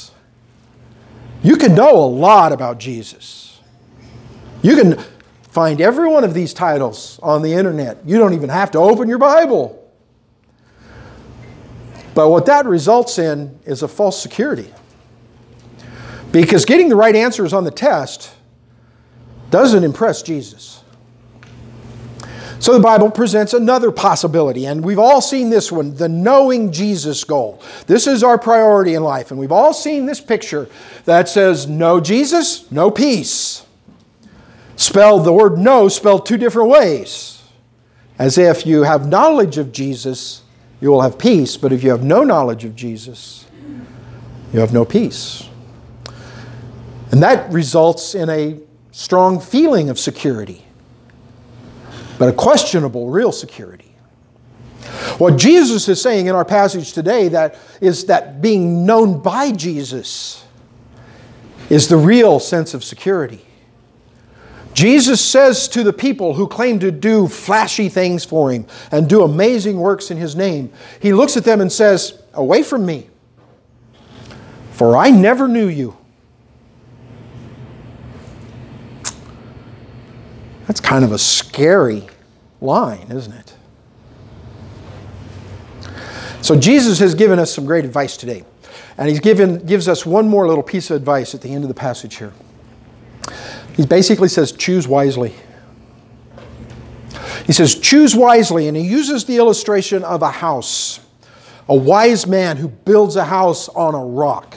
You 1.43 1.57
can 1.57 1.75
know 1.75 1.97
a 1.97 2.07
lot 2.07 2.53
about 2.53 2.79
Jesus. 2.79 3.61
You 4.63 4.77
can 4.77 5.03
find 5.43 5.81
every 5.81 6.09
one 6.09 6.25
of 6.25 6.35
these 6.35 6.55
titles 6.55 7.19
on 7.23 7.43
the 7.43 7.53
internet. 7.53 7.99
You 8.07 8.19
don't 8.19 8.33
even 8.35 8.49
have 8.49 8.71
to 8.73 8.79
open 8.79 9.09
your 9.09 9.19
Bible. 9.19 9.79
But 12.15 12.29
what 12.29 12.47
that 12.47 12.67
results 12.67 13.19
in 13.19 13.59
is 13.65 13.83
a 13.83 13.89
false 13.89 14.23
security. 14.23 14.73
Because 16.31 16.65
getting 16.65 16.89
the 16.89 16.97
right 16.97 17.15
answers 17.15 17.53
on 17.53 17.65
the 17.65 17.71
test 17.71 18.35
doesn't 19.51 19.85
impress 19.85 20.23
Jesus. 20.23 20.82
So 22.63 22.73
the 22.73 22.79
Bible 22.79 23.11
presents 23.11 23.55
another 23.55 23.91
possibility, 23.91 24.67
and 24.67 24.85
we've 24.85 25.01
all 25.01 25.21
seen 25.21 25.51
this 25.51 25.73
one 25.73 25.97
the 25.97 26.09
knowing 26.09 26.71
Jesus 26.71 27.25
goal. 27.25 27.61
This 27.89 28.07
is 28.07 28.23
our 28.23 28.39
priority 28.39 28.95
in 28.95 29.03
life, 29.03 29.33
and 29.33 29.41
we've 29.41 29.51
all 29.51 29.75
seen 29.75 30.07
this 30.07 30.21
picture 30.21 30.69
that 31.05 31.29
says, 31.29 31.67
Know 31.67 31.99
Jesus, 31.99 32.71
no 32.71 32.89
peace. 32.89 33.67
Spelled 34.77 35.25
the 35.25 35.33
word 35.33 35.59
know 35.59 35.89
spelled 35.89 36.25
two 36.25 36.37
different 36.37 36.69
ways. 36.69 37.43
As 38.17 38.39
if 38.39 38.65
you 38.65 38.85
have 38.85 39.09
knowledge 39.09 39.59
of 39.59 39.73
Jesus, 39.73 40.43
you 40.81 40.89
will 40.89 41.01
have 41.01 41.19
peace, 41.19 41.57
but 41.57 41.73
if 41.73 41.83
you 41.83 41.91
have 41.91 42.05
no 42.05 42.23
knowledge 42.23 42.65
of 42.65 42.77
Jesus, 42.77 43.45
you 44.53 44.61
have 44.61 44.73
no 44.73 44.85
peace. 44.85 45.49
And 47.11 47.25
that 47.25 47.53
results 47.53 48.15
in 48.15 48.31
a 48.31 48.61
strong 48.93 49.41
feeling 49.41 49.91
of 49.91 49.99
security 49.99 50.65
but 52.23 52.29
a 52.29 52.33
questionable 52.33 53.11
real 53.11 53.33
security. 53.33 53.93
What 55.19 55.37
Jesus 55.37 55.89
is 55.89 56.01
saying 56.01 56.29
in 56.29 56.37
our 56.37 56.45
passage 56.45 56.93
today 56.93 57.27
that 57.27 57.59
is 57.81 58.07
that 58.07 58.41
being 58.41 58.87
known 58.87 59.21
by 59.21 59.51
Jesus 59.51 60.45
is 61.69 61.89
the 61.89 61.97
real 61.97 62.39
sense 62.39 62.75
of 62.75 62.85
security. 62.85 63.45
Jesus 64.73 65.21
says 65.21 65.67
to 65.71 65.83
the 65.83 65.93
people 65.93 66.35
who 66.35 66.47
claim 66.47 66.79
to 66.79 66.93
do 66.93 67.27
flashy 67.27 67.89
things 67.89 68.25
for 68.25 68.53
him 68.53 68.67
and 68.93 69.09
do 69.09 69.25
amazing 69.25 69.81
works 69.81 70.13
in 70.13 70.17
his 70.17 70.37
name, 70.37 70.73
he 71.01 71.13
looks 71.13 71.37
at 71.37 71.43
them 71.43 71.61
and 71.61 71.73
says, 71.73 72.23
Away 72.35 72.63
from 72.63 72.87
me, 72.87 73.09
for 74.71 74.97
I 74.97 75.11
never 75.11 75.49
knew 75.49 75.67
you. 75.67 75.97
That's 80.69 80.81
kind 80.81 81.05
of 81.05 81.11
a 81.11 81.19
scary 81.19 82.07
line, 82.63 83.07
isn't 83.11 83.33
it? 83.33 83.55
So 86.41 86.59
Jesus 86.59 86.99
has 86.99 87.15
given 87.15 87.39
us 87.39 87.55
some 87.55 87.65
great 87.65 87.85
advice 87.85 88.17
today. 88.17 88.45
And 88.99 89.09
he's 89.09 89.21
given, 89.21 89.65
gives 89.65 89.89
us 89.89 90.05
one 90.05 90.29
more 90.29 90.47
little 90.47 90.63
piece 90.63 90.91
of 90.91 90.97
advice 90.97 91.35
at 91.35 91.41
the 91.41 91.53
end 91.53 91.65
of 91.65 91.69
the 91.69 91.75
passage 91.75 92.17
here. 92.17 92.33
He 93.77 93.87
basically 93.87 94.29
says, 94.29 94.53
choose 94.53 94.87
wisely. 94.87 95.35
He 97.47 97.53
says, 97.53 97.75
choose 97.75 98.15
wisely, 98.15 98.69
and 98.69 98.77
he 98.77 98.83
uses 98.83 99.25
the 99.25 99.37
illustration 99.37 100.05
of 100.05 100.23
a 100.23 100.31
house. 100.31 101.01
A 101.69 101.75
wise 101.75 102.27
man 102.27 102.57
who 102.57 102.69
builds 102.69 103.17
a 103.17 103.25
house 103.25 103.69
on 103.69 103.95
a 103.95 104.05
rock. 104.05 104.57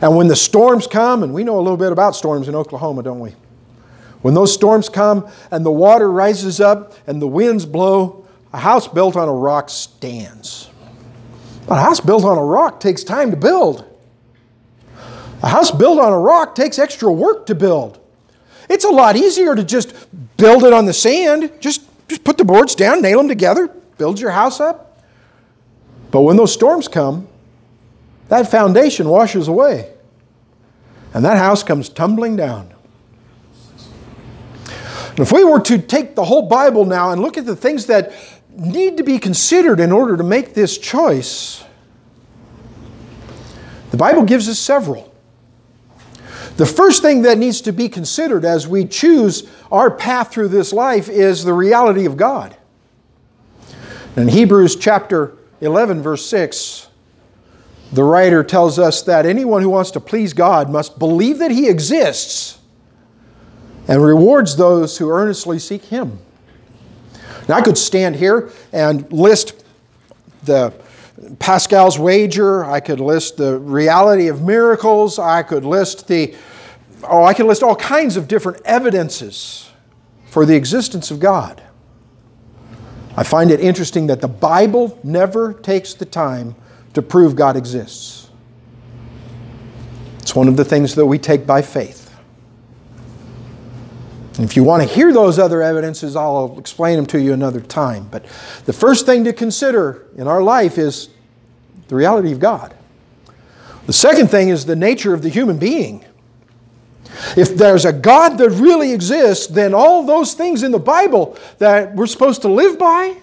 And 0.00 0.16
when 0.16 0.28
the 0.28 0.36
storms 0.36 0.86
come, 0.86 1.22
and 1.22 1.34
we 1.34 1.42
know 1.42 1.58
a 1.58 1.60
little 1.60 1.76
bit 1.76 1.90
about 1.90 2.14
storms 2.14 2.48
in 2.48 2.54
Oklahoma, 2.54 3.02
don't 3.02 3.20
we? 3.20 3.34
When 4.26 4.34
those 4.34 4.52
storms 4.52 4.88
come 4.88 5.30
and 5.52 5.64
the 5.64 5.70
water 5.70 6.10
rises 6.10 6.60
up 6.60 6.94
and 7.06 7.22
the 7.22 7.28
winds 7.28 7.64
blow, 7.64 8.26
a 8.52 8.58
house 8.58 8.88
built 8.88 9.14
on 9.14 9.28
a 9.28 9.32
rock 9.32 9.70
stands. 9.70 10.68
But 11.68 11.78
a 11.78 11.80
house 11.82 12.00
built 12.00 12.24
on 12.24 12.36
a 12.36 12.42
rock 12.42 12.80
takes 12.80 13.04
time 13.04 13.30
to 13.30 13.36
build. 13.36 13.84
A 15.44 15.48
house 15.48 15.70
built 15.70 16.00
on 16.00 16.12
a 16.12 16.18
rock 16.18 16.56
takes 16.56 16.80
extra 16.80 17.12
work 17.12 17.46
to 17.46 17.54
build. 17.54 18.00
It's 18.68 18.84
a 18.84 18.90
lot 18.90 19.14
easier 19.14 19.54
to 19.54 19.62
just 19.62 19.94
build 20.36 20.64
it 20.64 20.72
on 20.72 20.86
the 20.86 20.92
sand. 20.92 21.52
Just, 21.60 21.82
just 22.08 22.24
put 22.24 22.36
the 22.36 22.44
boards 22.44 22.74
down, 22.74 23.02
nail 23.02 23.18
them 23.18 23.28
together, 23.28 23.68
build 23.96 24.18
your 24.18 24.32
house 24.32 24.58
up. 24.58 25.04
But 26.10 26.22
when 26.22 26.36
those 26.36 26.52
storms 26.52 26.88
come, 26.88 27.28
that 28.28 28.50
foundation 28.50 29.08
washes 29.08 29.46
away. 29.46 29.94
And 31.14 31.24
that 31.24 31.36
house 31.36 31.62
comes 31.62 31.88
tumbling 31.88 32.34
down. 32.34 32.72
If 35.18 35.32
we 35.32 35.44
were 35.44 35.60
to 35.60 35.78
take 35.78 36.14
the 36.14 36.24
whole 36.24 36.42
Bible 36.42 36.84
now 36.84 37.10
and 37.10 37.22
look 37.22 37.38
at 37.38 37.46
the 37.46 37.56
things 37.56 37.86
that 37.86 38.12
need 38.50 38.98
to 38.98 39.02
be 39.02 39.18
considered 39.18 39.80
in 39.80 39.92
order 39.92 40.16
to 40.16 40.22
make 40.22 40.54
this 40.54 40.76
choice, 40.76 41.64
the 43.90 43.96
Bible 43.96 44.24
gives 44.24 44.48
us 44.48 44.58
several. 44.58 45.12
The 46.56 46.66
first 46.66 47.02
thing 47.02 47.22
that 47.22 47.38
needs 47.38 47.60
to 47.62 47.72
be 47.72 47.88
considered 47.88 48.44
as 48.44 48.66
we 48.66 48.86
choose 48.86 49.48
our 49.70 49.90
path 49.90 50.32
through 50.32 50.48
this 50.48 50.72
life 50.72 51.08
is 51.08 51.44
the 51.44 51.52
reality 51.52 52.06
of 52.06 52.16
God. 52.16 52.56
In 54.16 54.28
Hebrews 54.28 54.76
chapter 54.76 55.36
11, 55.60 56.02
verse 56.02 56.24
6, 56.26 56.88
the 57.92 58.02
writer 58.02 58.42
tells 58.42 58.78
us 58.78 59.02
that 59.02 59.26
anyone 59.26 59.62
who 59.62 59.68
wants 59.68 59.90
to 59.92 60.00
please 60.00 60.32
God 60.32 60.70
must 60.70 60.98
believe 60.98 61.38
that 61.38 61.50
He 61.50 61.68
exists 61.68 62.58
and 63.88 64.02
rewards 64.02 64.56
those 64.56 64.98
who 64.98 65.10
earnestly 65.10 65.58
seek 65.58 65.84
Him. 65.84 66.18
Now, 67.48 67.56
I 67.56 67.62
could 67.62 67.78
stand 67.78 68.16
here 68.16 68.50
and 68.72 69.10
list 69.12 69.64
the 70.44 70.72
Pascal's 71.38 71.98
wager, 71.98 72.64
I 72.64 72.80
could 72.80 73.00
list 73.00 73.36
the 73.36 73.58
reality 73.58 74.28
of 74.28 74.42
miracles, 74.42 75.18
I 75.18 75.42
could 75.42 75.64
list 75.64 76.08
the 76.08 76.34
oh, 77.04 77.24
I 77.24 77.34
could 77.34 77.46
list 77.46 77.62
all 77.62 77.76
kinds 77.76 78.16
of 78.16 78.28
different 78.28 78.60
evidences 78.64 79.70
for 80.26 80.44
the 80.44 80.54
existence 80.54 81.10
of 81.10 81.20
God. 81.20 81.62
I 83.16 83.22
find 83.22 83.50
it 83.50 83.60
interesting 83.60 84.08
that 84.08 84.20
the 84.20 84.28
Bible 84.28 84.98
never 85.02 85.54
takes 85.54 85.94
the 85.94 86.04
time 86.04 86.54
to 86.92 87.00
prove 87.00 87.34
God 87.34 87.56
exists. 87.56 88.28
It's 90.18 90.34
one 90.34 90.48
of 90.48 90.56
the 90.56 90.64
things 90.64 90.94
that 90.96 91.06
we 91.06 91.18
take 91.18 91.46
by 91.46 91.62
faith. 91.62 92.05
And 94.36 94.44
if 94.44 94.54
you 94.54 94.64
want 94.64 94.82
to 94.82 94.88
hear 94.88 95.12
those 95.12 95.38
other 95.38 95.62
evidences, 95.62 96.14
I'll 96.14 96.58
explain 96.58 96.96
them 96.96 97.06
to 97.06 97.20
you 97.20 97.32
another 97.32 97.60
time. 97.60 98.06
But 98.10 98.24
the 98.66 98.72
first 98.72 99.06
thing 99.06 99.24
to 99.24 99.32
consider 99.32 100.06
in 100.16 100.28
our 100.28 100.42
life 100.42 100.76
is 100.76 101.08
the 101.88 101.94
reality 101.94 102.32
of 102.32 102.40
God. 102.40 102.74
The 103.86 103.92
second 103.92 104.28
thing 104.28 104.48
is 104.48 104.66
the 104.66 104.76
nature 104.76 105.14
of 105.14 105.22
the 105.22 105.28
human 105.28 105.58
being. 105.58 106.04
If 107.36 107.56
there's 107.56 107.84
a 107.84 107.92
God 107.92 108.36
that 108.38 108.50
really 108.50 108.92
exists, 108.92 109.46
then 109.46 109.72
all 109.72 110.04
those 110.04 110.34
things 110.34 110.62
in 110.62 110.70
the 110.70 110.78
Bible 110.78 111.38
that 111.58 111.94
we're 111.94 112.06
supposed 112.06 112.42
to 112.42 112.48
live 112.48 112.78
by 112.78 113.16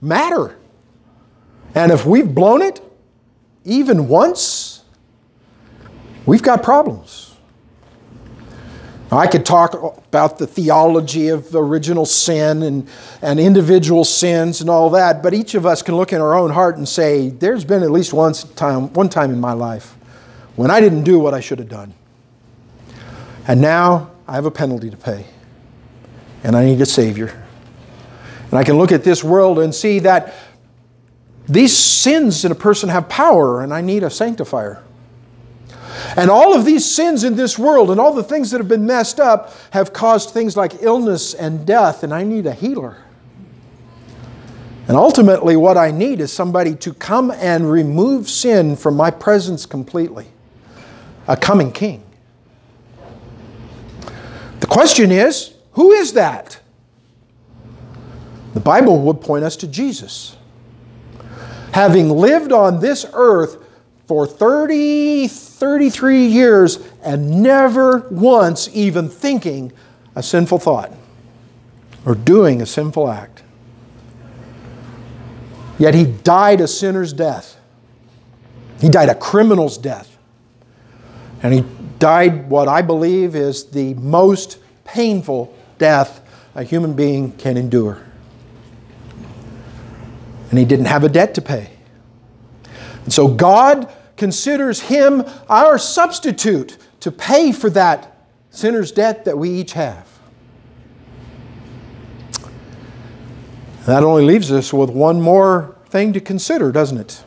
matter. 0.00 0.56
And 1.74 1.92
if 1.92 2.04
we've 2.04 2.34
blown 2.34 2.62
it, 2.62 2.80
even 3.64 4.08
once, 4.08 4.82
we've 6.26 6.42
got 6.42 6.62
problems. 6.62 7.27
I 9.10 9.26
could 9.26 9.46
talk 9.46 9.72
about 10.08 10.38
the 10.38 10.46
theology 10.46 11.28
of 11.28 11.54
original 11.54 12.04
sin 12.04 12.62
and, 12.62 12.88
and 13.22 13.40
individual 13.40 14.04
sins 14.04 14.60
and 14.60 14.68
all 14.68 14.90
that, 14.90 15.22
but 15.22 15.32
each 15.32 15.54
of 15.54 15.64
us 15.64 15.80
can 15.80 15.96
look 15.96 16.12
in 16.12 16.20
our 16.20 16.34
own 16.34 16.50
heart 16.50 16.76
and 16.76 16.86
say, 16.86 17.30
there's 17.30 17.64
been 17.64 17.82
at 17.82 17.90
least 17.90 18.12
once 18.12 18.44
time, 18.44 18.92
one 18.92 19.08
time 19.08 19.30
in 19.32 19.40
my 19.40 19.54
life 19.54 19.94
when 20.56 20.70
I 20.70 20.80
didn't 20.80 21.04
do 21.04 21.18
what 21.18 21.32
I 21.32 21.40
should 21.40 21.58
have 21.58 21.68
done. 21.68 21.94
And 23.46 23.62
now 23.62 24.10
I 24.26 24.34
have 24.34 24.44
a 24.44 24.50
penalty 24.50 24.90
to 24.90 24.96
pay, 24.96 25.24
and 26.44 26.54
I 26.54 26.66
need 26.66 26.80
a 26.82 26.86
Savior. 26.86 27.46
And 28.50 28.58
I 28.58 28.64
can 28.64 28.76
look 28.76 28.92
at 28.92 29.04
this 29.04 29.24
world 29.24 29.58
and 29.58 29.74
see 29.74 30.00
that 30.00 30.34
these 31.48 31.74
sins 31.74 32.44
in 32.44 32.52
a 32.52 32.54
person 32.54 32.90
have 32.90 33.08
power, 33.08 33.62
and 33.62 33.72
I 33.72 33.80
need 33.80 34.02
a 34.02 34.10
sanctifier. 34.10 34.82
And 36.18 36.32
all 36.32 36.52
of 36.52 36.64
these 36.64 36.84
sins 36.84 37.22
in 37.22 37.36
this 37.36 37.56
world 37.56 37.92
and 37.92 38.00
all 38.00 38.12
the 38.12 38.24
things 38.24 38.50
that 38.50 38.58
have 38.58 38.66
been 38.66 38.86
messed 38.86 39.20
up 39.20 39.52
have 39.70 39.92
caused 39.92 40.30
things 40.30 40.56
like 40.56 40.82
illness 40.82 41.32
and 41.32 41.64
death, 41.64 42.02
and 42.02 42.12
I 42.12 42.24
need 42.24 42.44
a 42.44 42.52
healer. 42.52 42.96
And 44.88 44.96
ultimately, 44.96 45.54
what 45.54 45.76
I 45.76 45.92
need 45.92 46.18
is 46.20 46.32
somebody 46.32 46.74
to 46.74 46.92
come 46.92 47.30
and 47.30 47.70
remove 47.70 48.28
sin 48.28 48.74
from 48.74 48.96
my 48.96 49.12
presence 49.12 49.64
completely 49.64 50.26
a 51.28 51.36
coming 51.36 51.70
king. 51.70 52.02
The 54.58 54.66
question 54.66 55.12
is 55.12 55.54
who 55.74 55.92
is 55.92 56.14
that? 56.14 56.58
The 58.54 58.60
Bible 58.60 59.00
would 59.02 59.20
point 59.20 59.44
us 59.44 59.54
to 59.58 59.68
Jesus. 59.68 60.36
Having 61.70 62.10
lived 62.10 62.50
on 62.50 62.80
this 62.80 63.06
earth 63.12 63.67
for 64.08 64.26
30, 64.26 65.28
33 65.28 66.26
years 66.26 66.78
and 67.02 67.42
never 67.42 68.08
once 68.10 68.70
even 68.72 69.06
thinking 69.06 69.70
a 70.16 70.22
sinful 70.22 70.58
thought 70.58 70.90
or 72.06 72.14
doing 72.14 72.62
a 72.62 72.66
sinful 72.66 73.10
act. 73.10 73.42
Yet 75.78 75.94
he 75.94 76.06
died 76.06 76.62
a 76.62 76.66
sinner's 76.66 77.12
death. 77.12 77.60
He 78.80 78.88
died 78.88 79.10
a 79.10 79.14
criminal's 79.14 79.76
death. 79.76 80.16
And 81.42 81.52
he 81.52 81.64
died 81.98 82.48
what 82.48 82.66
I 82.66 82.80
believe 82.80 83.36
is 83.36 83.66
the 83.66 83.92
most 83.94 84.58
painful 84.84 85.54
death 85.76 86.22
a 86.54 86.64
human 86.64 86.94
being 86.94 87.32
can 87.32 87.58
endure. 87.58 88.02
And 90.48 90.58
he 90.58 90.64
didn't 90.64 90.86
have 90.86 91.04
a 91.04 91.10
debt 91.10 91.34
to 91.34 91.42
pay. 91.42 91.70
And 93.04 93.12
so 93.12 93.28
God 93.28 93.92
considers 94.18 94.80
him 94.80 95.24
our 95.48 95.78
substitute 95.78 96.76
to 97.00 97.10
pay 97.10 97.52
for 97.52 97.70
that 97.70 98.26
sinner's 98.50 98.92
debt 98.92 99.24
that 99.24 99.38
we 99.38 99.50
each 99.50 99.72
have. 99.72 100.06
That 103.86 104.02
only 104.02 104.24
leaves 104.24 104.52
us 104.52 104.72
with 104.72 104.90
one 104.90 105.20
more 105.20 105.76
thing 105.86 106.12
to 106.12 106.20
consider, 106.20 106.70
doesn't 106.70 106.98
it? 106.98 107.24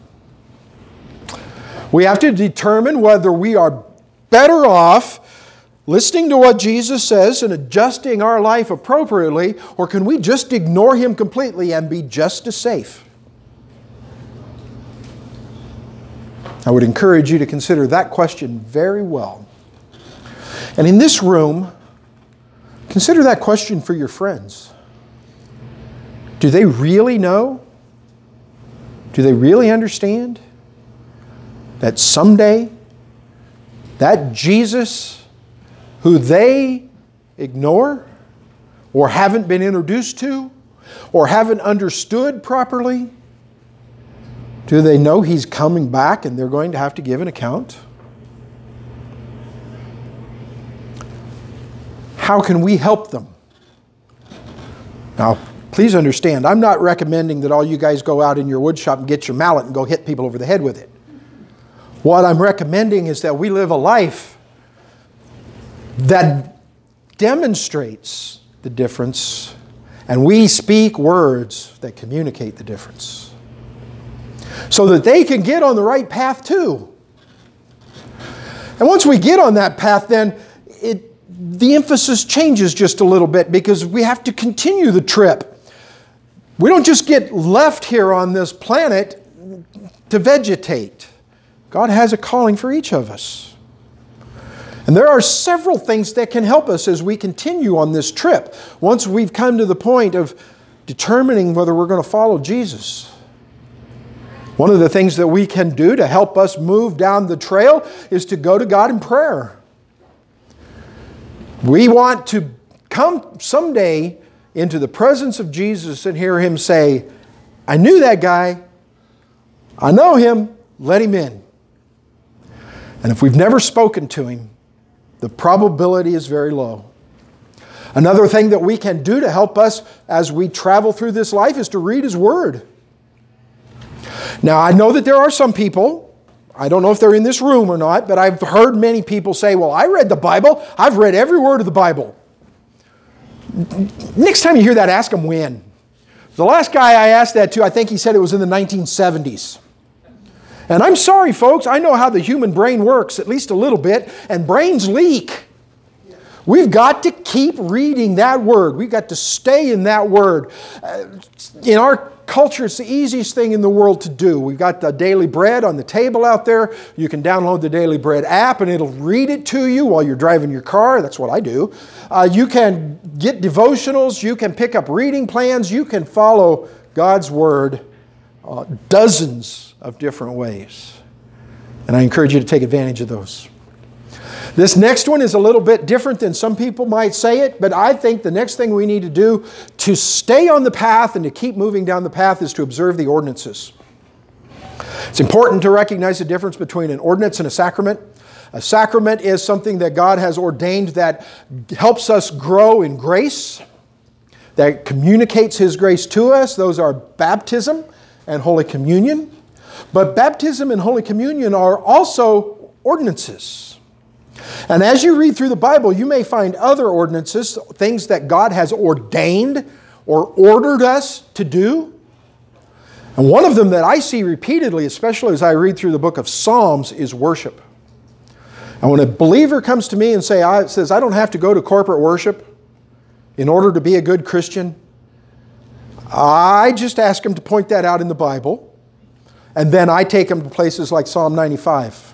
We 1.91 2.03
have 2.03 2.19
to 2.19 2.31
determine 2.31 3.01
whether 3.01 3.31
we 3.31 3.55
are 3.55 3.83
better 4.29 4.65
off 4.65 5.19
listening 5.87 6.29
to 6.29 6.37
what 6.37 6.59
Jesus 6.59 7.03
says 7.03 7.43
and 7.43 7.51
adjusting 7.51 8.21
our 8.21 8.39
life 8.39 8.69
appropriately, 8.69 9.55
or 9.77 9.87
can 9.87 10.05
we 10.05 10.19
just 10.19 10.53
ignore 10.53 10.95
Him 10.95 11.15
completely 11.15 11.73
and 11.73 11.89
be 11.89 12.01
just 12.01 12.47
as 12.47 12.55
safe? 12.55 13.03
I 16.65 16.71
would 16.71 16.83
encourage 16.83 17.31
you 17.31 17.39
to 17.39 17.45
consider 17.45 17.87
that 17.87 18.11
question 18.11 18.59
very 18.59 19.01
well. 19.01 19.47
And 20.77 20.87
in 20.87 20.97
this 20.97 21.23
room, 21.23 21.71
consider 22.89 23.23
that 23.23 23.39
question 23.39 23.81
for 23.81 23.93
your 23.93 24.07
friends. 24.07 24.73
Do 26.39 26.49
they 26.49 26.65
really 26.65 27.17
know? 27.17 27.61
Do 29.13 29.21
they 29.21 29.33
really 29.33 29.69
understand 29.69 30.39
that 31.79 31.99
someday 31.99 32.69
that 33.97 34.33
Jesus 34.33 35.21
who 36.01 36.17
they 36.17 36.89
ignore 37.37 38.05
or 38.93 39.09
haven't 39.09 39.47
been 39.47 39.61
introduced 39.61 40.19
to 40.19 40.51
or 41.13 41.27
haven't 41.27 41.61
understood 41.61 42.43
properly, 42.43 43.09
do 44.71 44.81
they 44.81 44.97
know 44.97 45.21
he's 45.21 45.45
coming 45.45 45.89
back 45.89 46.23
and 46.23 46.39
they're 46.39 46.47
going 46.47 46.71
to 46.71 46.77
have 46.77 46.93
to 46.93 47.01
give 47.01 47.19
an 47.19 47.27
account? 47.27 47.77
How 52.15 52.39
can 52.39 52.61
we 52.61 52.77
help 52.77 53.11
them? 53.11 53.27
Now, 55.17 55.37
Please 55.71 55.93
understand, 55.93 56.45
I'm 56.45 56.59
not 56.59 56.81
recommending 56.81 57.41
that 57.41 57.51
all 57.51 57.65
you 57.65 57.77
guys 57.77 58.01
go 58.01 58.21
out 58.21 58.37
in 58.37 58.47
your 58.47 58.59
woodshop 58.59 58.99
and 58.99 59.07
get 59.07 59.27
your 59.27 59.35
mallet 59.35 59.65
and 59.65 59.73
go 59.73 59.85
hit 59.85 60.05
people 60.05 60.25
over 60.25 60.37
the 60.37 60.45
head 60.45 60.61
with 60.61 60.77
it. 60.77 60.89
What 62.03 62.25
I'm 62.25 62.41
recommending 62.41 63.07
is 63.07 63.21
that 63.21 63.37
we 63.37 63.49
live 63.49 63.71
a 63.71 63.75
life 63.75 64.37
that 65.97 66.57
demonstrates 67.17 68.41
the 68.63 68.69
difference 68.69 69.55
and 70.07 70.25
we 70.25 70.47
speak 70.47 70.99
words 70.99 71.77
that 71.79 71.95
communicate 71.95 72.57
the 72.57 72.63
difference 72.63 73.30
so 74.69 74.85
that 74.87 75.03
they 75.03 75.23
can 75.23 75.41
get 75.41 75.63
on 75.63 75.75
the 75.75 75.81
right 75.81 76.09
path 76.09 76.43
too. 76.43 76.87
And 78.79 78.87
once 78.87 79.05
we 79.05 79.17
get 79.17 79.39
on 79.39 79.53
that 79.55 79.77
path, 79.77 80.07
then 80.07 80.39
it, 80.67 81.13
the 81.59 81.75
emphasis 81.75 82.25
changes 82.25 82.73
just 82.73 82.99
a 82.99 83.03
little 83.03 83.27
bit 83.27 83.51
because 83.51 83.85
we 83.85 84.03
have 84.03 84.23
to 84.23 84.33
continue 84.33 84.91
the 84.91 85.01
trip. 85.01 85.47
We 86.57 86.69
don't 86.69 86.85
just 86.85 87.07
get 87.07 87.31
left 87.31 87.85
here 87.85 88.13
on 88.13 88.33
this 88.33 88.53
planet 88.53 89.17
to 90.09 90.19
vegetate. 90.19 91.07
God 91.69 91.89
has 91.89 92.11
a 92.11 92.17
calling 92.17 92.55
for 92.55 92.71
each 92.71 92.91
of 92.91 93.09
us. 93.09 93.55
And 94.87 94.95
there 94.95 95.07
are 95.07 95.21
several 95.21 95.77
things 95.77 96.13
that 96.13 96.31
can 96.31 96.43
help 96.43 96.67
us 96.67 96.87
as 96.87 97.03
we 97.03 97.15
continue 97.15 97.77
on 97.77 97.91
this 97.91 98.11
trip 98.11 98.55
once 98.79 99.05
we've 99.07 99.31
come 99.31 99.57
to 99.57 99.65
the 99.65 99.75
point 99.75 100.15
of 100.15 100.39
determining 100.85 101.53
whether 101.53 101.73
we're 101.73 101.87
going 101.87 102.03
to 102.03 102.09
follow 102.09 102.39
Jesus. 102.39 103.11
One 104.61 104.69
of 104.69 104.77
the 104.77 104.89
things 104.89 105.15
that 105.17 105.25
we 105.25 105.47
can 105.47 105.71
do 105.71 105.95
to 105.95 106.05
help 106.05 106.37
us 106.37 106.55
move 106.55 106.95
down 106.95 107.25
the 107.25 107.35
trail 107.35 107.83
is 108.11 108.25
to 108.25 108.37
go 108.37 108.59
to 108.59 108.65
God 108.67 108.91
in 108.91 108.99
prayer. 108.99 109.57
We 111.63 111.87
want 111.87 112.27
to 112.27 112.47
come 112.87 113.39
someday 113.39 114.19
into 114.53 114.77
the 114.77 114.87
presence 114.87 115.39
of 115.39 115.49
Jesus 115.49 116.05
and 116.05 116.15
hear 116.15 116.39
him 116.39 116.59
say, 116.59 117.05
I 117.67 117.77
knew 117.77 118.01
that 118.01 118.21
guy. 118.21 118.61
I 119.79 119.91
know 119.91 120.13
him. 120.15 120.55
Let 120.77 121.01
him 121.01 121.15
in. 121.15 121.41
And 123.01 123.11
if 123.11 123.23
we've 123.23 123.35
never 123.35 123.59
spoken 123.59 124.07
to 124.09 124.27
him, 124.27 124.51
the 125.21 125.29
probability 125.29 126.13
is 126.13 126.27
very 126.27 126.51
low. 126.51 126.85
Another 127.95 128.27
thing 128.27 128.51
that 128.51 128.61
we 128.61 128.77
can 128.77 129.01
do 129.01 129.21
to 129.21 129.31
help 129.31 129.57
us 129.57 129.81
as 130.07 130.31
we 130.31 130.47
travel 130.47 130.93
through 130.93 131.13
this 131.13 131.33
life 131.33 131.57
is 131.57 131.67
to 131.69 131.79
read 131.79 132.03
his 132.03 132.15
word. 132.15 132.67
Now, 134.43 134.59
I 134.59 134.71
know 134.71 134.91
that 134.91 135.05
there 135.05 135.17
are 135.17 135.31
some 135.31 135.53
people, 135.53 136.15
I 136.55 136.67
don't 136.69 136.81
know 136.81 136.91
if 136.91 136.99
they're 136.99 137.15
in 137.15 137.23
this 137.23 137.41
room 137.41 137.69
or 137.69 137.77
not, 137.77 138.07
but 138.07 138.17
I've 138.17 138.41
heard 138.41 138.75
many 138.75 139.01
people 139.01 139.33
say, 139.33 139.55
Well, 139.55 139.71
I 139.71 139.85
read 139.87 140.09
the 140.09 140.15
Bible, 140.15 140.65
I've 140.77 140.97
read 140.97 141.15
every 141.15 141.39
word 141.39 141.61
of 141.61 141.65
the 141.65 141.71
Bible. 141.71 142.15
Next 144.15 144.41
time 144.41 144.55
you 144.55 144.61
hear 144.61 144.75
that, 144.75 144.89
ask 144.89 145.11
them 145.11 145.23
when. 145.23 145.63
The 146.35 146.45
last 146.45 146.71
guy 146.71 146.91
I 146.91 147.09
asked 147.09 147.33
that 147.33 147.51
to, 147.53 147.63
I 147.63 147.69
think 147.69 147.89
he 147.89 147.97
said 147.97 148.15
it 148.15 148.19
was 148.19 148.33
in 148.33 148.39
the 148.39 148.45
1970s. 148.45 149.59
And 150.69 150.81
I'm 150.81 150.95
sorry, 150.95 151.33
folks, 151.33 151.67
I 151.67 151.79
know 151.79 151.95
how 151.95 152.09
the 152.09 152.21
human 152.21 152.53
brain 152.53 152.85
works, 152.85 153.19
at 153.19 153.27
least 153.27 153.51
a 153.51 153.55
little 153.55 153.77
bit, 153.77 154.09
and 154.29 154.47
brains 154.47 154.87
leak. 154.87 155.43
We've 156.45 156.71
got 156.71 157.03
to 157.03 157.11
keep 157.11 157.55
reading 157.57 158.15
that 158.15 158.41
word. 158.41 158.75
We've 158.75 158.89
got 158.89 159.09
to 159.09 159.15
stay 159.15 159.71
in 159.71 159.83
that 159.83 160.09
word. 160.09 160.51
Uh, 160.81 161.05
in 161.63 161.77
our 161.77 162.11
culture, 162.31 162.63
it's 162.63 162.77
the 162.77 162.89
easiest 162.89 163.35
thing 163.35 163.51
in 163.51 163.59
the 163.59 163.69
world 163.69 163.99
to 164.01 164.09
do. 164.09 164.39
We've 164.39 164.57
got 164.57 164.79
the 164.79 164.91
Daily 164.91 165.27
Bread 165.27 165.65
on 165.65 165.75
the 165.75 165.83
table 165.83 166.23
out 166.23 166.45
there. 166.45 166.73
You 166.95 167.09
can 167.09 167.21
download 167.21 167.59
the 167.59 167.69
Daily 167.69 167.97
Bread 167.97 168.23
app 168.23 168.61
and 168.61 168.71
it'll 168.71 168.87
read 168.87 169.29
it 169.29 169.45
to 169.47 169.67
you 169.67 169.85
while 169.85 170.01
you're 170.01 170.15
driving 170.15 170.49
your 170.49 170.61
car. 170.61 171.01
That's 171.01 171.19
what 171.19 171.29
I 171.29 171.41
do. 171.41 171.73
Uh, 172.09 172.29
you 172.31 172.47
can 172.47 173.01
get 173.17 173.41
devotionals. 173.41 174.23
You 174.23 174.37
can 174.37 174.53
pick 174.53 174.75
up 174.75 174.87
reading 174.87 175.27
plans. 175.27 175.69
You 175.69 175.83
can 175.83 176.05
follow 176.05 176.69
God's 176.93 177.29
Word 177.29 177.85
uh, 178.45 178.63
dozens 178.87 179.75
of 179.81 179.99
different 179.99 180.35
ways. 180.35 180.93
And 181.87 181.97
I 181.97 182.01
encourage 182.01 182.33
you 182.33 182.39
to 182.39 182.45
take 182.45 182.63
advantage 182.63 183.01
of 183.01 183.09
those. 183.09 183.49
This 184.55 184.75
next 184.75 185.07
one 185.07 185.21
is 185.21 185.33
a 185.33 185.39
little 185.39 185.61
bit 185.61 185.85
different 185.85 186.19
than 186.19 186.33
some 186.33 186.55
people 186.57 186.85
might 186.85 187.15
say 187.15 187.39
it, 187.39 187.61
but 187.61 187.71
I 187.71 187.93
think 187.93 188.21
the 188.21 188.31
next 188.31 188.55
thing 188.55 188.73
we 188.73 188.85
need 188.85 189.01
to 189.03 189.09
do 189.09 189.45
to 189.77 189.95
stay 189.95 190.49
on 190.49 190.63
the 190.63 190.71
path 190.71 191.15
and 191.15 191.23
to 191.23 191.31
keep 191.31 191.55
moving 191.55 191.85
down 191.85 192.03
the 192.03 192.09
path 192.09 192.41
is 192.41 192.51
to 192.53 192.63
observe 192.63 192.97
the 192.97 193.07
ordinances. 193.07 193.71
It's 195.07 195.21
important 195.21 195.61
to 195.61 195.69
recognize 195.69 196.19
the 196.19 196.25
difference 196.25 196.57
between 196.57 196.91
an 196.91 196.99
ordinance 196.99 197.39
and 197.39 197.47
a 197.47 197.51
sacrament. 197.51 197.99
A 198.53 198.61
sacrament 198.61 199.21
is 199.21 199.41
something 199.41 199.77
that 199.77 199.95
God 199.95 200.19
has 200.19 200.37
ordained 200.37 200.89
that 200.89 201.25
helps 201.77 202.09
us 202.09 202.29
grow 202.29 202.81
in 202.81 202.97
grace, 202.97 203.61
that 204.55 204.83
communicates 204.83 205.57
His 205.57 205.77
grace 205.77 206.05
to 206.07 206.33
us. 206.33 206.57
Those 206.57 206.77
are 206.77 206.93
baptism 206.93 207.85
and 208.27 208.41
Holy 208.41 208.65
Communion. 208.65 209.31
But 209.93 210.15
baptism 210.15 210.71
and 210.71 210.81
Holy 210.81 211.01
Communion 211.01 211.53
are 211.53 211.79
also 211.79 212.71
ordinances. 212.83 213.79
And 214.69 214.83
as 214.83 215.03
you 215.03 215.17
read 215.17 215.35
through 215.35 215.49
the 215.49 215.55
Bible, 215.55 215.91
you 215.91 216.05
may 216.05 216.23
find 216.23 216.55
other 216.55 216.87
ordinances, 216.87 217.57
things 217.73 218.07
that 218.07 218.27
God 218.27 218.51
has 218.51 218.71
ordained 218.71 219.69
or 220.05 220.25
ordered 220.25 220.81
us 220.81 221.21
to 221.33 221.43
do. 221.43 221.99
And 223.17 223.29
one 223.29 223.45
of 223.45 223.55
them 223.55 223.69
that 223.69 223.83
I 223.83 223.99
see 223.99 224.23
repeatedly, 224.23 224.85
especially 224.85 225.33
as 225.33 225.41
I 225.41 225.51
read 225.51 225.77
through 225.77 225.91
the 225.91 225.99
book 225.99 226.17
of 226.17 226.27
Psalms, 226.27 226.91
is 226.91 227.13
worship. 227.13 227.61
And 228.81 228.89
when 228.89 228.99
a 228.99 229.05
believer 229.05 229.61
comes 229.61 229.87
to 229.89 229.97
me 229.97 230.13
and 230.13 230.23
say, 230.23 230.41
I, 230.41 230.65
says, 230.65 230.91
I 230.91 230.99
don't 230.99 231.11
have 231.11 231.31
to 231.31 231.37
go 231.37 231.53
to 231.53 231.61
corporate 231.61 231.99
worship 231.99 232.47
in 233.37 233.47
order 233.47 233.71
to 233.71 233.81
be 233.81 233.95
a 233.95 234.01
good 234.01 234.25
Christian, 234.25 234.75
I 236.11 236.71
just 236.71 236.99
ask 236.99 237.25
him 237.25 237.33
to 237.35 237.41
point 237.41 237.69
that 237.69 237.85
out 237.85 238.01
in 238.01 238.07
the 238.07 238.15
Bible. 238.15 238.75
And 239.55 239.71
then 239.71 239.89
I 239.89 240.03
take 240.03 240.29
him 240.29 240.41
to 240.41 240.49
places 240.49 240.91
like 240.91 241.07
Psalm 241.07 241.35
95 241.35 242.11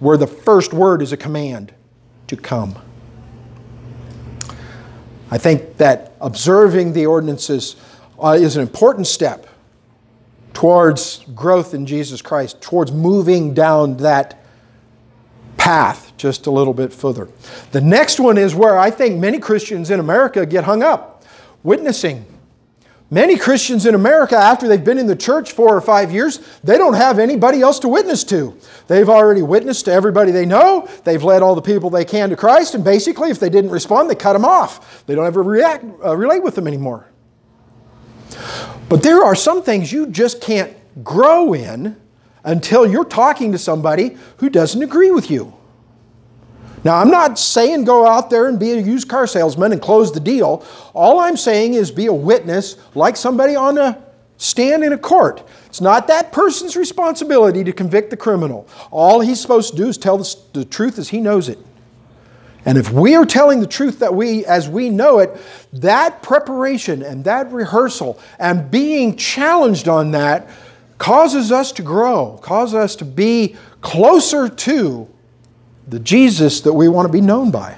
where 0.00 0.16
the 0.16 0.26
first 0.26 0.72
word 0.72 1.00
is 1.00 1.12
a 1.12 1.16
command 1.16 1.72
to 2.26 2.36
come. 2.36 2.76
I 5.30 5.38
think 5.38 5.76
that 5.76 6.14
observing 6.20 6.92
the 6.92 7.06
ordinances 7.06 7.76
uh, 8.18 8.36
is 8.38 8.56
an 8.56 8.62
important 8.62 9.06
step 9.06 9.46
towards 10.52 11.24
growth 11.34 11.72
in 11.72 11.86
Jesus 11.86 12.20
Christ, 12.20 12.60
towards 12.60 12.90
moving 12.90 13.54
down 13.54 13.98
that 13.98 14.44
path 15.56 16.12
just 16.16 16.46
a 16.46 16.50
little 16.50 16.74
bit 16.74 16.92
further. 16.92 17.28
The 17.70 17.80
next 17.80 18.18
one 18.18 18.36
is 18.36 18.54
where 18.54 18.78
I 18.78 18.90
think 18.90 19.20
many 19.20 19.38
Christians 19.38 19.90
in 19.90 20.00
America 20.00 20.44
get 20.44 20.64
hung 20.64 20.82
up 20.82 21.24
witnessing. 21.62 22.24
Many 23.12 23.36
Christians 23.36 23.86
in 23.86 23.96
America, 23.96 24.36
after 24.36 24.68
they've 24.68 24.84
been 24.84 24.98
in 24.98 25.08
the 25.08 25.16
church 25.16 25.50
four 25.50 25.74
or 25.74 25.80
five 25.80 26.12
years, 26.12 26.38
they 26.62 26.78
don't 26.78 26.94
have 26.94 27.18
anybody 27.18 27.60
else 27.60 27.80
to 27.80 27.88
witness 27.88 28.22
to. 28.24 28.56
They've 28.86 29.08
already 29.08 29.42
witnessed 29.42 29.86
to 29.86 29.92
everybody 29.92 30.30
they 30.30 30.46
know. 30.46 30.88
They've 31.02 31.22
led 31.22 31.42
all 31.42 31.56
the 31.56 31.62
people 31.62 31.90
they 31.90 32.04
can 32.04 32.30
to 32.30 32.36
Christ, 32.36 32.76
and 32.76 32.84
basically, 32.84 33.30
if 33.30 33.40
they 33.40 33.50
didn't 33.50 33.72
respond, 33.72 34.08
they 34.08 34.14
cut 34.14 34.34
them 34.34 34.44
off. 34.44 35.04
They 35.06 35.16
don't 35.16 35.26
ever 35.26 35.42
react, 35.42 35.84
uh, 36.04 36.16
relate 36.16 36.44
with 36.44 36.54
them 36.54 36.68
anymore. 36.68 37.06
But 38.88 39.02
there 39.02 39.24
are 39.24 39.34
some 39.34 39.64
things 39.64 39.90
you 39.90 40.06
just 40.06 40.40
can't 40.40 40.76
grow 41.02 41.52
in 41.52 42.00
until 42.44 42.86
you're 42.86 43.04
talking 43.04 43.50
to 43.52 43.58
somebody 43.58 44.16
who 44.36 44.48
doesn't 44.48 44.82
agree 44.82 45.10
with 45.10 45.32
you. 45.32 45.54
Now, 46.82 46.96
I'm 46.96 47.10
not 47.10 47.38
saying 47.38 47.84
go 47.84 48.06
out 48.06 48.30
there 48.30 48.48
and 48.48 48.58
be 48.58 48.72
a 48.72 48.80
used 48.80 49.08
car 49.08 49.26
salesman 49.26 49.72
and 49.72 49.82
close 49.82 50.12
the 50.12 50.20
deal. 50.20 50.64
All 50.94 51.20
I'm 51.20 51.36
saying 51.36 51.74
is 51.74 51.90
be 51.90 52.06
a 52.06 52.12
witness 52.12 52.76
like 52.94 53.16
somebody 53.16 53.54
on 53.54 53.76
a 53.76 54.02
stand 54.38 54.82
in 54.82 54.92
a 54.94 54.98
court. 54.98 55.46
It's 55.66 55.82
not 55.82 56.06
that 56.06 56.32
person's 56.32 56.76
responsibility 56.76 57.62
to 57.64 57.72
convict 57.72 58.10
the 58.10 58.16
criminal. 58.16 58.66
All 58.90 59.20
he's 59.20 59.40
supposed 59.40 59.72
to 59.72 59.76
do 59.76 59.88
is 59.88 59.98
tell 59.98 60.16
the, 60.16 60.36
the 60.54 60.64
truth 60.64 60.98
as 60.98 61.10
he 61.10 61.20
knows 61.20 61.50
it. 61.50 61.58
And 62.64 62.76
if 62.76 62.90
we 62.90 63.14
are 63.14 63.24
telling 63.24 63.60
the 63.60 63.66
truth 63.66 63.98
that 64.00 64.14
we, 64.14 64.44
as 64.46 64.68
we 64.68 64.90
know 64.90 65.18
it, 65.18 65.38
that 65.74 66.22
preparation 66.22 67.02
and 67.02 67.24
that 67.24 67.50
rehearsal 67.52 68.18
and 68.38 68.70
being 68.70 69.16
challenged 69.16 69.88
on 69.88 70.10
that 70.12 70.48
causes 70.98 71.52
us 71.52 71.72
to 71.72 71.82
grow, 71.82 72.38
causes 72.42 72.74
us 72.74 72.96
to 72.96 73.04
be 73.04 73.56
closer 73.80 74.48
to 74.48 75.08
the 75.90 75.98
Jesus 75.98 76.62
that 76.62 76.72
we 76.72 76.88
want 76.88 77.06
to 77.06 77.12
be 77.12 77.20
known 77.20 77.50
by. 77.50 77.76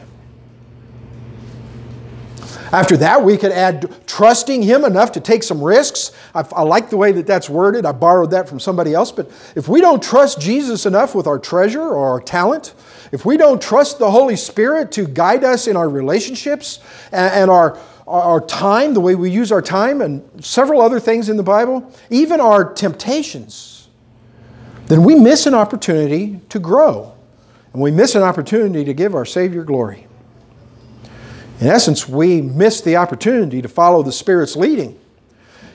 After 2.73 2.97
that, 2.99 3.23
we 3.23 3.37
could 3.37 3.53
add 3.53 3.95
trusting 4.07 4.63
Him 4.63 4.85
enough 4.85 5.13
to 5.13 5.21
take 5.21 5.43
some 5.43 5.63
risks. 5.63 6.11
I, 6.35 6.41
I, 6.57 6.63
like 6.63 6.89
the 6.89 6.97
way 6.97 7.13
that 7.13 7.27
that's 7.27 7.51
worded. 7.51 7.85
I 7.85 7.93
borrowed 7.93 8.31
that 8.31 8.49
from 8.49 8.59
somebody 8.59 8.95
else. 8.95 9.13
But 9.13 9.31
if 9.55 9.69
we 9.69 9.83
don't 9.83 10.03
trust 10.03 10.41
Jesus 10.41 10.87
enough 10.87 11.15
with 11.15 11.27
our 11.27 11.39
treasure 11.39 11.83
or 11.83 12.13
our 12.13 12.21
talent, 12.21 12.73
if 13.13 13.27
we 13.27 13.37
don't 13.37 13.61
trust 13.61 13.99
the 13.99 14.11
Holy 14.11 14.37
Spirit 14.37 14.91
to 14.93 15.07
guide 15.07 15.45
us 15.45 15.67
in 15.67 15.77
our 15.77 15.89
relationships 15.89 16.81
and, 17.13 17.35
and 17.35 17.51
our, 17.51 17.79
our 18.07 18.41
time, 18.41 18.95
the 18.95 19.01
way 19.01 19.17
we 19.17 19.31
use 19.31 19.53
our 19.53 19.61
time, 19.61 20.01
and 20.01 20.23
several 20.43 20.81
other 20.81 20.99
things 20.99 21.29
in 21.29 21.37
the 21.37 21.43
Bible, 21.43 21.93
even 22.09 22.41
our 22.41 22.73
temptations, 22.73 23.89
then 24.87 25.05
we 25.05 25.15
miss 25.15 25.47
an 25.47 25.53
opportunity 25.53 26.41
to 26.49 26.59
grow. 26.59 27.13
And 27.73 27.83
we 27.83 27.91
miss 27.91 28.15
an 28.15 28.23
opportunity 28.23 28.85
to 28.85 28.95
give 28.95 29.15
our 29.15 29.25
Savior 29.25 29.65
glory. 29.65 30.07
In 31.61 31.69
essence, 31.69 32.09
we 32.09 32.43
miss 32.43 32.81
the 32.81 32.97
opportunity 32.97 33.63
to 33.63 33.69
follow 33.69 34.03
the 34.03 34.13
Spirit's 34.13 34.57
leading, 34.57 34.99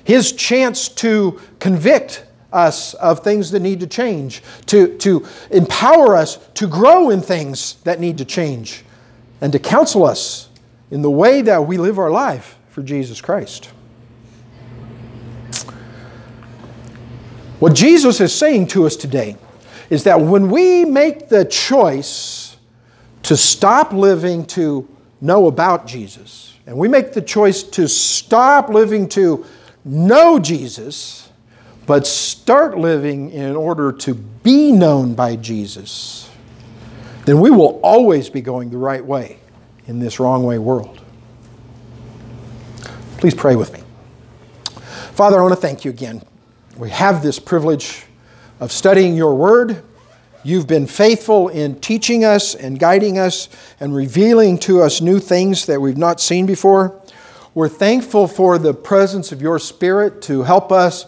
His 0.04 0.34
chance 0.34 0.90
to 0.90 1.40
convict 1.60 2.26
us 2.52 2.94
of 2.96 3.24
things 3.24 3.52
that 3.52 3.62
need 3.62 3.80
to 3.80 3.88
change, 3.88 4.42
to, 4.68 4.98
to 4.98 5.26
empower 5.50 6.16
us 6.16 6.38
to 6.56 6.68
grow 6.68 7.10
in 7.10 7.22
things 7.22 7.76
that 7.84 8.00
need 8.00 8.18
to 8.18 8.26
change, 8.26 8.84
and 9.42 9.52
to 9.54 9.60
counsel 9.60 10.06
us 10.06 10.50
in 10.92 11.02
the 11.02 11.12
way 11.12 11.42
that 11.42 11.66
we 11.66 11.78
live 11.78 12.00
our 12.00 12.12
life 12.12 12.58
for 12.70 12.82
Jesus 12.82 13.22
Christ. 13.22 13.72
What 17.60 17.74
Jesus 17.74 18.22
is 18.22 18.34
saying 18.34 18.68
to 18.68 18.86
us 18.86 18.96
today 18.96 19.36
is 19.90 20.04
that 20.04 20.20
when 20.20 20.50
we 20.50 20.86
make 20.86 21.30
the 21.30 21.46
choice 21.46 22.58
to 23.24 23.38
stop 23.38 23.94
living 23.94 24.46
to 24.46 24.88
know 25.22 25.48
about 25.48 25.88
Jesus, 25.88 26.56
and 26.66 26.78
we 26.78 26.88
make 26.88 27.14
the 27.14 27.22
choice 27.22 27.64
to 27.64 27.88
stop 27.88 28.70
living 28.70 29.08
to 29.10 29.46
know 29.86 30.40
Jesus, 30.40 31.30
but 31.86 32.06
start 32.06 32.78
living 32.78 33.30
in 33.32 33.56
order 33.56 33.94
to 33.94 34.14
be 34.14 34.72
known 34.72 35.14
by 35.14 35.38
Jesus, 35.38 36.30
then 37.26 37.40
we 37.40 37.50
will 37.50 37.80
always 37.82 38.30
be 38.30 38.42
going 38.42 38.70
the 38.70 38.78
right 38.78 39.04
way 39.04 39.38
in 39.88 40.00
this 40.00 40.20
wrong 40.20 40.44
way 40.44 40.58
world. 40.58 41.02
Please 43.18 43.34
pray 43.34 43.56
with 43.56 43.74
me. 43.74 43.82
Father, 45.14 45.40
I 45.40 45.42
want 45.42 45.54
to 45.54 45.60
thank 45.60 45.84
you 45.84 45.92
again. 45.92 46.22
We 46.78 46.90
have 46.92 47.24
this 47.24 47.40
privilege 47.40 48.07
of 48.60 48.72
studying 48.72 49.16
your 49.16 49.36
word. 49.36 49.84
You've 50.44 50.68
been 50.68 50.88
faithful 50.88 51.50
in 51.50 51.80
teaching 51.80 52.24
us 52.24 52.56
and 52.56 52.80
guiding 52.80 53.18
us 53.18 53.50
and 53.80 53.94
revealing 53.94 54.58
to 54.60 54.82
us 54.82 55.02
new 55.02 55.20
things 55.20 55.66
that 55.66 55.82
we've 55.82 55.98
not 55.98 56.22
seen 56.22 56.46
before. 56.46 57.02
We're 57.54 57.70
thankful 57.70 58.28
for 58.28 58.58
the 58.58 58.74
presence 58.74 59.32
of 59.32 59.42
your 59.42 59.60
Spirit 59.60 60.22
to 60.24 60.44
help 60.44 60.72
us 60.72 61.06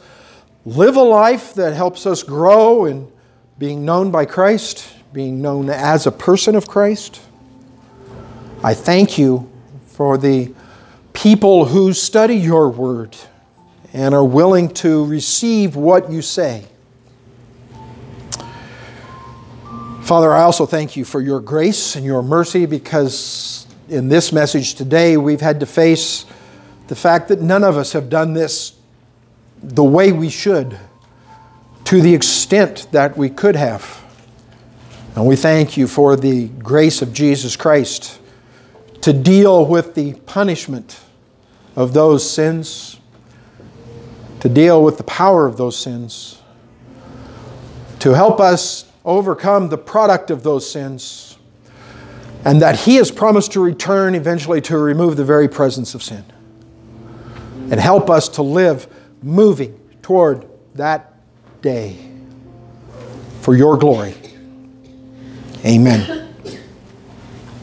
live 0.65 0.95
a 0.95 1.01
life 1.01 1.53
that 1.53 1.73
helps 1.73 2.05
us 2.05 2.23
grow 2.23 2.85
in 2.85 3.11
being 3.57 3.85
known 3.85 4.11
by 4.11 4.25
Christ, 4.25 4.93
being 5.13 5.41
known 5.41 5.69
as 5.69 6.07
a 6.07 6.11
person 6.11 6.55
of 6.55 6.67
Christ. 6.67 7.21
I 8.63 8.73
thank 8.73 9.17
you 9.17 9.49
for 9.87 10.17
the 10.17 10.53
people 11.13 11.65
who 11.65 11.93
study 11.93 12.35
your 12.35 12.69
word 12.69 13.15
and 13.93 14.13
are 14.13 14.23
willing 14.23 14.69
to 14.69 15.05
receive 15.05 15.75
what 15.75 16.11
you 16.11 16.21
say. 16.21 16.65
Father, 20.09 20.33
I 20.33 20.41
also 20.41 20.65
thank 20.65 20.97
you 20.97 21.05
for 21.05 21.21
your 21.21 21.39
grace 21.39 21.95
and 21.95 22.03
your 22.03 22.23
mercy 22.23 22.65
because 22.65 23.67
in 23.89 24.07
this 24.07 24.33
message 24.33 24.73
today 24.73 25.17
we've 25.17 25.39
had 25.39 25.59
to 25.59 25.67
face 25.67 26.25
the 26.87 26.95
fact 26.95 27.27
that 27.27 27.41
none 27.41 27.63
of 27.63 27.77
us 27.77 27.93
have 27.93 28.09
done 28.09 28.33
this 28.33 28.73
the 29.61 29.83
way 29.83 30.11
we 30.11 30.31
should 30.31 30.79
to 31.85 32.01
the 32.01 32.15
extent 32.15 32.87
that 32.91 33.17
we 33.17 33.29
could 33.29 33.55
have. 33.55 34.03
And 35.15 35.27
we 35.27 35.35
thank 35.35 35.77
you 35.77 35.87
for 35.87 36.15
the 36.15 36.47
grace 36.47 37.03
of 37.03 37.13
Jesus 37.13 37.55
Christ 37.55 38.19
to 39.01 39.13
deal 39.13 39.63
with 39.63 39.93
the 39.93 40.13
punishment 40.13 40.99
of 41.75 41.93
those 41.93 42.27
sins, 42.27 42.99
to 44.39 44.49
deal 44.49 44.83
with 44.83 44.97
the 44.97 45.03
power 45.03 45.45
of 45.45 45.57
those 45.57 45.77
sins, 45.77 46.41
to 47.99 48.15
help 48.15 48.39
us 48.39 48.88
overcome 49.09 49.69
the 49.69 49.77
product 49.77 50.29
of 50.31 50.43
those 50.43 50.69
sins, 50.69 51.37
and 52.45 52.61
that 52.61 52.79
He 52.81 52.95
has 52.95 53.11
promised 53.11 53.51
to 53.53 53.59
return 53.59 54.15
eventually 54.15 54.61
to 54.61 54.77
remove 54.77 55.17
the 55.17 55.25
very 55.25 55.49
presence 55.49 55.95
of 55.95 56.03
sin 56.03 56.23
and 57.71 57.79
help 57.79 58.09
us 58.09 58.29
to 58.29 58.41
live 58.41 58.87
moving 59.21 59.77
toward 60.01 60.47
that 60.75 61.13
day 61.61 61.97
for 63.41 63.55
your 63.55 63.77
glory. 63.77 64.15
Amen. 65.65 66.28